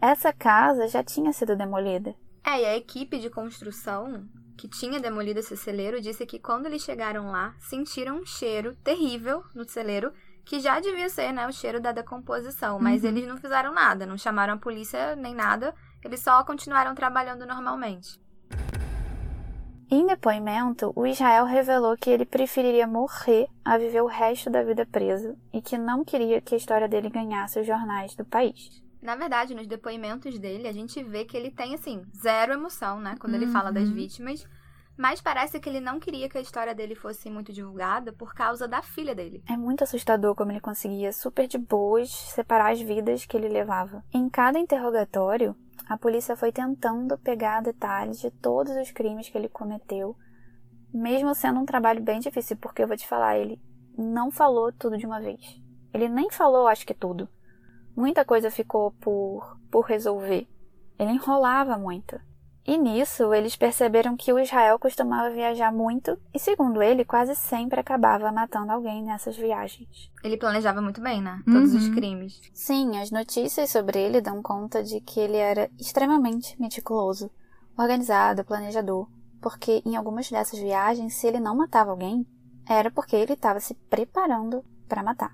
essa 0.02 0.34
casa 0.34 0.86
já 0.90 1.02
tinha 1.02 1.32
sido 1.32 1.56
demolida. 1.56 2.14
É, 2.46 2.62
e 2.62 2.66
a 2.66 2.76
equipe 2.76 3.20
de 3.20 3.30
construção 3.30 4.28
que 4.58 4.68
tinha 4.68 5.00
demolido 5.00 5.40
esse 5.40 5.56
celeiro 5.56 6.02
disse 6.02 6.26
que 6.26 6.40
quando 6.40 6.66
eles 6.66 6.82
chegaram 6.82 7.32
lá, 7.32 7.56
sentiram 7.58 8.18
um 8.18 8.26
cheiro 8.26 8.76
terrível 8.84 9.44
no 9.56 9.68
celeiro, 9.68 10.12
que 10.44 10.60
já 10.60 10.80
devia 10.82 11.08
ser 11.08 11.32
né, 11.32 11.48
o 11.48 11.54
cheiro 11.54 11.80
da 11.80 11.94
decomposição, 11.94 12.80
mas 12.80 13.04
uhum. 13.04 13.10
eles 13.10 13.28
não 13.28 13.38
fizeram 13.38 13.74
nada, 13.74 14.06
não 14.06 14.18
chamaram 14.18 14.56
a 14.56 14.58
polícia 14.58 15.16
nem 15.16 15.34
nada, 15.34 15.74
eles 16.04 16.20
só 16.20 16.44
continuaram 16.44 16.94
trabalhando 16.94 17.46
normalmente. 17.46 18.20
Em 19.90 20.06
depoimento, 20.06 20.92
o 20.98 21.08
Israel 21.08 21.46
revelou 21.46 21.96
que 21.96 22.10
ele 22.10 22.26
preferiria 22.26 22.86
morrer 22.86 23.48
a 23.64 23.78
viver 23.78 24.02
o 24.02 24.08
resto 24.08 24.50
da 24.50 24.62
vida 24.62 24.86
preso 24.86 25.34
e 25.54 25.62
que 25.62 25.78
não 25.78 26.04
queria 26.04 26.42
que 26.42 26.54
a 26.54 26.58
história 26.58 26.90
dele 26.90 27.10
ganhasse 27.10 27.58
os 27.58 27.66
jornais 27.66 28.14
do 28.14 28.26
país. 28.26 28.84
Na 29.02 29.16
verdade, 29.16 29.56
nos 29.56 29.66
depoimentos 29.66 30.38
dele, 30.38 30.68
a 30.68 30.74
gente 30.74 31.02
vê 31.02 31.24
que 31.24 31.38
ele 31.38 31.52
tem, 31.52 31.74
assim, 31.74 32.04
zero 32.14 32.52
emoção, 32.52 33.00
né? 33.00 33.16
Quando 33.18 33.36
uhum. 33.36 33.44
ele 33.44 33.52
fala 33.52 33.72
das 33.72 33.88
uhum. 33.88 33.96
vítimas. 33.96 34.46
Mas 34.98 35.22
parece 35.22 35.60
que 35.60 35.70
ele 35.70 35.80
não 35.80 36.00
queria 36.00 36.28
que 36.28 36.38
a 36.38 36.42
história 36.42 36.76
dele 36.76 36.96
fosse 36.96 37.30
muito 37.30 37.54
divulgada 37.54 38.12
por 38.12 38.34
causa 38.34 38.68
da 38.68 38.82
filha 38.82 39.14
dele. 39.16 39.44
É 39.48 39.56
muito 39.56 39.84
assustador 39.84 40.36
como 40.36 40.52
ele 40.52 40.60
conseguia, 40.60 41.14
super 41.14 41.48
de 41.48 41.58
boas, 41.58 42.10
separar 42.10 42.74
as 42.74 42.82
vidas 42.82 43.26
que 43.26 43.38
ele 43.38 43.48
levava. 43.48 44.04
Em 44.12 44.28
cada 44.28 44.58
interrogatório, 44.58 45.56
a 45.86 45.98
polícia 45.98 46.36
foi 46.36 46.52
tentando 46.52 47.18
pegar 47.18 47.62
detalhes 47.62 48.20
de 48.20 48.32
todos 48.32 48.76
os 48.76 48.92
crimes 48.92 49.30
que 49.30 49.38
ele 49.38 49.50
cometeu, 49.50 50.16
mesmo 50.94 51.34
sendo 51.36 51.60
um 51.60 51.66
trabalho 51.66 52.02
bem 52.02 52.20
difícil, 52.20 52.58
porque 52.58 52.82
eu 52.82 52.88
vou 52.88 52.98
te 52.98 53.08
falar, 53.08 53.38
ele 53.38 53.62
não 53.98 54.32
falou 54.32 54.72
tudo 54.72 54.98
de 54.98 55.06
uma 55.06 55.20
vez. 55.20 55.62
Ele 55.94 56.08
nem 56.08 56.30
falou, 56.30 56.68
acho 56.68 56.86
que 56.86 56.94
tudo. 56.94 57.30
Muita 57.96 58.24
coisa 58.24 58.52
ficou 58.52 58.92
por, 58.92 59.60
por 59.72 59.86
resolver. 59.86 60.48
Ele 61.00 61.12
enrolava 61.12 61.78
muito. 61.78 62.20
E 62.68 62.78
nisso, 62.78 63.34
eles 63.34 63.56
perceberam 63.56 64.18
que 64.18 64.34
o 64.34 64.38
Israel 64.38 64.78
costumava 64.78 65.34
viajar 65.34 65.72
muito 65.72 66.20
e, 66.34 66.38
segundo 66.38 66.84
ele, 66.84 67.06
quase 67.06 67.34
sempre 67.34 67.80
acabava 67.80 68.30
matando 68.30 68.74
alguém 68.74 69.02
nessas 69.02 69.38
viagens. 69.38 70.12
Ele 70.22 70.36
planejava 70.36 70.82
muito 70.82 71.00
bem, 71.00 71.22
né? 71.22 71.42
Todos 71.46 71.72
uhum. 71.72 71.78
os 71.78 71.88
crimes. 71.88 72.42
Sim, 72.54 72.98
as 72.98 73.10
notícias 73.10 73.70
sobre 73.70 73.98
ele 73.98 74.20
dão 74.20 74.42
conta 74.44 74.84
de 74.84 75.00
que 75.00 75.18
ele 75.18 75.38
era 75.38 75.70
extremamente 75.80 76.60
meticuloso, 76.60 77.32
organizado, 77.78 78.44
planejador, 78.44 79.08
porque 79.42 79.82
em 79.86 79.96
algumas 79.96 80.30
dessas 80.30 80.60
viagens, 80.60 81.14
se 81.14 81.26
ele 81.26 81.40
não 81.40 81.56
matava 81.56 81.92
alguém, 81.92 82.28
era 82.68 82.92
porque 82.92 83.16
ele 83.16 83.32
estava 83.32 83.62
se 83.62 83.76
preparando 83.76 84.62
para 84.90 85.02
matar. 85.02 85.34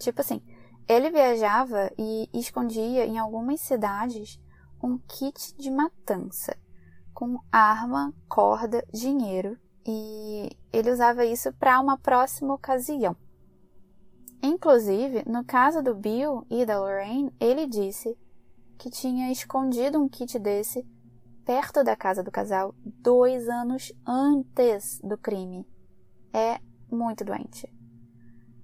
Tipo 0.00 0.20
assim, 0.20 0.42
ele 0.88 1.10
viajava 1.10 1.92
e 1.96 2.28
escondia 2.34 3.06
em 3.06 3.20
algumas 3.20 3.60
cidades 3.60 4.40
um 4.86 4.98
kit 4.98 5.54
de 5.56 5.70
matança 5.70 6.56
com 7.12 7.38
arma, 7.50 8.14
corda, 8.28 8.86
dinheiro 8.92 9.58
e 9.84 10.50
ele 10.72 10.90
usava 10.90 11.24
isso 11.24 11.52
para 11.54 11.80
uma 11.80 11.98
próxima 11.98 12.54
ocasião. 12.54 13.16
Inclusive, 14.42 15.24
no 15.26 15.44
caso 15.44 15.82
do 15.82 15.94
Bill 15.94 16.46
e 16.48 16.64
da 16.64 16.78
Lorraine, 16.78 17.34
ele 17.40 17.66
disse 17.66 18.16
que 18.78 18.90
tinha 18.90 19.32
escondido 19.32 20.00
um 20.00 20.08
kit 20.08 20.38
desse 20.38 20.86
perto 21.44 21.82
da 21.82 21.96
casa 21.96 22.22
do 22.22 22.30
casal 22.30 22.74
dois 22.84 23.48
anos 23.48 23.92
antes 24.06 25.00
do 25.02 25.16
crime. 25.16 25.66
É 26.32 26.60
muito 26.90 27.24
doente. 27.24 27.72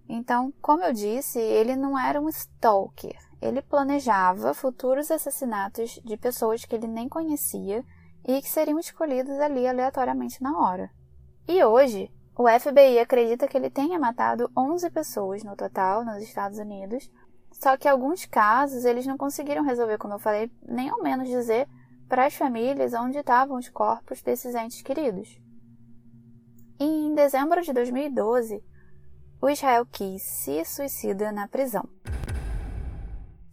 Então, 0.08 0.52
como 0.60 0.82
eu 0.84 0.92
disse, 0.92 1.38
ele 1.40 1.74
não 1.74 1.98
era 1.98 2.20
um 2.20 2.28
stalker. 2.28 3.18
Ele 3.42 3.60
planejava 3.60 4.54
futuros 4.54 5.10
assassinatos 5.10 6.00
de 6.04 6.16
pessoas 6.16 6.64
que 6.64 6.76
ele 6.76 6.86
nem 6.86 7.08
conhecia 7.08 7.84
e 8.24 8.40
que 8.40 8.48
seriam 8.48 8.78
escolhidos 8.78 9.40
ali 9.40 9.66
aleatoriamente 9.66 10.40
na 10.40 10.56
hora. 10.56 10.88
E 11.48 11.62
hoje, 11.64 12.08
o 12.38 12.48
FBI 12.48 13.00
acredita 13.00 13.48
que 13.48 13.56
ele 13.56 13.68
tenha 13.68 13.98
matado 13.98 14.48
11 14.56 14.88
pessoas 14.90 15.42
no 15.42 15.56
total 15.56 16.04
nos 16.04 16.22
Estados 16.22 16.56
Unidos, 16.56 17.10
só 17.50 17.76
que 17.76 17.88
alguns 17.88 18.24
casos 18.26 18.84
eles 18.84 19.04
não 19.06 19.18
conseguiram 19.18 19.64
resolver, 19.64 19.98
como 19.98 20.14
eu 20.14 20.20
falei, 20.20 20.48
nem 20.64 20.88
ao 20.88 21.02
menos 21.02 21.28
dizer 21.28 21.68
para 22.08 22.26
as 22.26 22.34
famílias 22.34 22.94
onde 22.94 23.18
estavam 23.18 23.58
os 23.58 23.68
corpos 23.68 24.22
desses 24.22 24.54
entes 24.54 24.82
queridos. 24.82 25.36
E 26.78 26.84
em 26.84 27.12
dezembro 27.12 27.60
de 27.60 27.72
2012, 27.72 28.62
o 29.40 29.50
Israel 29.50 29.84
Keys 29.86 30.22
se 30.22 30.64
suicida 30.64 31.32
na 31.32 31.48
prisão. 31.48 31.88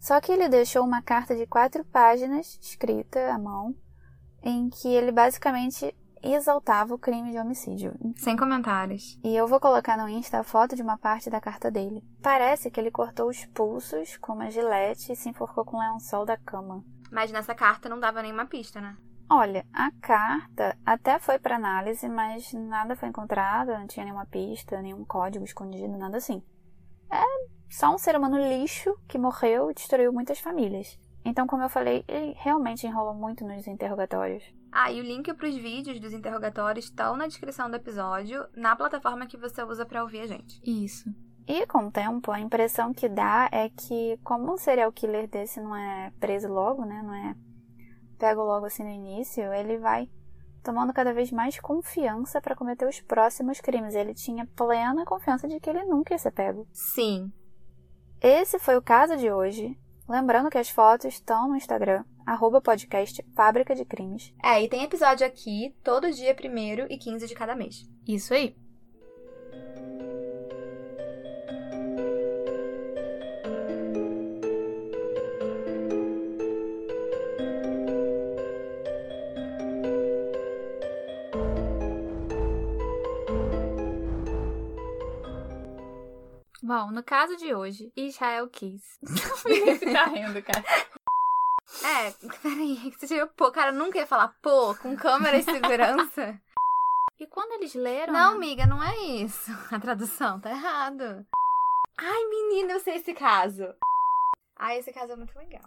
Só 0.00 0.18
que 0.18 0.32
ele 0.32 0.48
deixou 0.48 0.82
uma 0.82 1.02
carta 1.02 1.36
de 1.36 1.46
quatro 1.46 1.84
páginas, 1.84 2.58
escrita 2.60 3.32
à 3.32 3.38
mão, 3.38 3.76
em 4.42 4.70
que 4.70 4.88
ele 4.88 5.12
basicamente 5.12 5.94
exaltava 6.22 6.94
o 6.94 6.98
crime 6.98 7.30
de 7.30 7.38
homicídio. 7.38 7.94
Sem 8.16 8.36
comentários. 8.36 9.18
E 9.22 9.36
eu 9.36 9.46
vou 9.46 9.60
colocar 9.60 9.98
no 9.98 10.08
Insta 10.08 10.40
a 10.40 10.42
foto 10.42 10.74
de 10.74 10.82
uma 10.82 10.96
parte 10.96 11.28
da 11.28 11.40
carta 11.40 11.70
dele. 11.70 12.02
Parece 12.22 12.70
que 12.70 12.80
ele 12.80 12.90
cortou 12.90 13.28
os 13.28 13.44
pulsos 13.46 14.16
com 14.16 14.32
uma 14.32 14.50
gilete 14.50 15.12
e 15.12 15.16
se 15.16 15.28
enforcou 15.28 15.64
com 15.64 15.76
o 15.76 15.80
lençol 15.80 16.24
da 16.24 16.36
cama. 16.36 16.82
Mas 17.12 17.30
nessa 17.30 17.54
carta 17.54 17.88
não 17.88 18.00
dava 18.00 18.22
nenhuma 18.22 18.46
pista, 18.46 18.80
né? 18.80 18.96
Olha, 19.28 19.64
a 19.72 19.92
carta 20.00 20.76
até 20.84 21.18
foi 21.18 21.38
para 21.38 21.56
análise, 21.56 22.08
mas 22.08 22.52
nada 22.52 22.96
foi 22.96 23.08
encontrado, 23.08 23.68
não 23.68 23.86
tinha 23.86 24.04
nenhuma 24.04 24.26
pista, 24.26 24.82
nenhum 24.82 25.04
código 25.04 25.44
escondido, 25.44 25.96
nada 25.96 26.16
assim. 26.16 26.42
É 27.10 27.24
só 27.68 27.94
um 27.94 27.98
ser 27.98 28.16
humano 28.16 28.36
lixo 28.36 28.94
que 29.08 29.18
morreu 29.18 29.70
e 29.70 29.74
destruiu 29.74 30.12
muitas 30.12 30.38
famílias. 30.38 30.98
Então, 31.24 31.46
como 31.46 31.62
eu 31.62 31.68
falei, 31.68 32.04
ele 32.08 32.34
realmente 32.38 32.86
enrolou 32.86 33.14
muito 33.14 33.44
nos 33.44 33.66
interrogatórios. 33.66 34.42
Ah, 34.72 34.90
e 34.90 35.00
o 35.00 35.04
link 35.04 35.32
para 35.34 35.48
os 35.48 35.56
vídeos 35.56 36.00
dos 36.00 36.12
interrogatórios 36.12 36.86
estão 36.86 37.16
na 37.16 37.26
descrição 37.26 37.68
do 37.68 37.76
episódio, 37.76 38.46
na 38.54 38.74
plataforma 38.74 39.26
que 39.26 39.36
você 39.36 39.62
usa 39.62 39.84
para 39.84 40.02
ouvir 40.02 40.20
a 40.20 40.26
gente. 40.26 40.60
Isso. 40.64 41.12
E 41.46 41.66
com 41.66 41.86
o 41.86 41.90
tempo, 41.90 42.30
a 42.30 42.40
impressão 42.40 42.94
que 42.94 43.08
dá 43.08 43.48
é 43.50 43.68
que, 43.68 44.18
como 44.22 44.52
um 44.52 44.56
serial 44.56 44.92
killer 44.92 45.28
desse 45.28 45.60
não 45.60 45.74
é 45.74 46.12
preso 46.20 46.48
logo, 46.48 46.84
né? 46.84 47.02
Não 47.02 47.14
é 47.14 47.34
pego 48.18 48.42
logo 48.42 48.66
assim 48.66 48.84
no 48.84 48.90
início, 48.90 49.52
ele 49.52 49.78
vai 49.78 50.08
tomando 50.62 50.92
cada 50.92 51.12
vez 51.12 51.30
mais 51.30 51.58
confiança 51.58 52.40
para 52.40 52.56
cometer 52.56 52.86
os 52.86 53.00
próximos 53.00 53.60
crimes. 53.60 53.94
Ele 53.94 54.14
tinha 54.14 54.46
plena 54.56 55.04
confiança 55.04 55.48
de 55.48 55.58
que 55.60 55.68
ele 55.68 55.84
nunca 55.84 56.14
ia 56.14 56.18
ser 56.18 56.30
pego. 56.30 56.66
Sim. 56.72 57.32
Esse 58.20 58.58
foi 58.58 58.76
o 58.76 58.82
caso 58.82 59.16
de 59.16 59.30
hoje. 59.30 59.78
Lembrando 60.08 60.50
que 60.50 60.58
as 60.58 60.68
fotos 60.68 61.06
estão 61.06 61.48
no 61.48 61.56
Instagram, 61.56 62.04
arroba 62.26 62.60
podcast 62.60 63.24
Fábrica 63.34 63.74
de 63.74 63.84
Crimes. 63.84 64.34
É, 64.42 64.60
e 64.62 64.68
tem 64.68 64.82
episódio 64.82 65.26
aqui 65.26 65.74
todo 65.84 66.10
dia 66.10 66.34
1 66.34 66.86
e 66.92 66.98
15 66.98 67.26
de 67.26 67.34
cada 67.34 67.54
mês. 67.54 67.88
Isso 68.06 68.34
aí. 68.34 68.56
Bom, 86.80 86.90
no 86.92 87.02
caso 87.02 87.36
de 87.36 87.54
hoje, 87.54 87.92
Israel 87.94 88.48
quis. 88.48 88.80
Você 89.04 89.92
tá 89.92 90.06
rindo, 90.06 90.42
cara. 90.42 90.64
É, 91.84 92.10
peraí, 92.42 92.92
você 92.98 93.06
chegou, 93.06 93.28
pô, 93.28 93.52
cara, 93.52 93.70
nunca 93.70 93.96
ia 93.96 94.06
falar 94.06 94.36
pô, 94.42 94.74
com 94.74 94.96
câmera 94.96 95.36
e 95.36 95.42
segurança. 95.44 96.36
E 97.20 97.28
quando 97.28 97.52
eles 97.52 97.74
leram. 97.74 98.12
Não, 98.12 98.34
amiga, 98.34 98.66
não 98.66 98.82
é 98.82 98.96
isso. 99.22 99.52
A 99.70 99.78
tradução 99.78 100.40
tá 100.40 100.50
errado. 100.50 101.24
Ai, 101.96 102.24
menina, 102.24 102.72
eu 102.72 102.80
sei 102.80 102.96
esse 102.96 103.14
caso. 103.14 103.72
Ai, 104.58 104.78
esse 104.78 104.92
caso 104.92 105.12
é 105.12 105.16
muito 105.16 105.38
legal. 105.38 105.62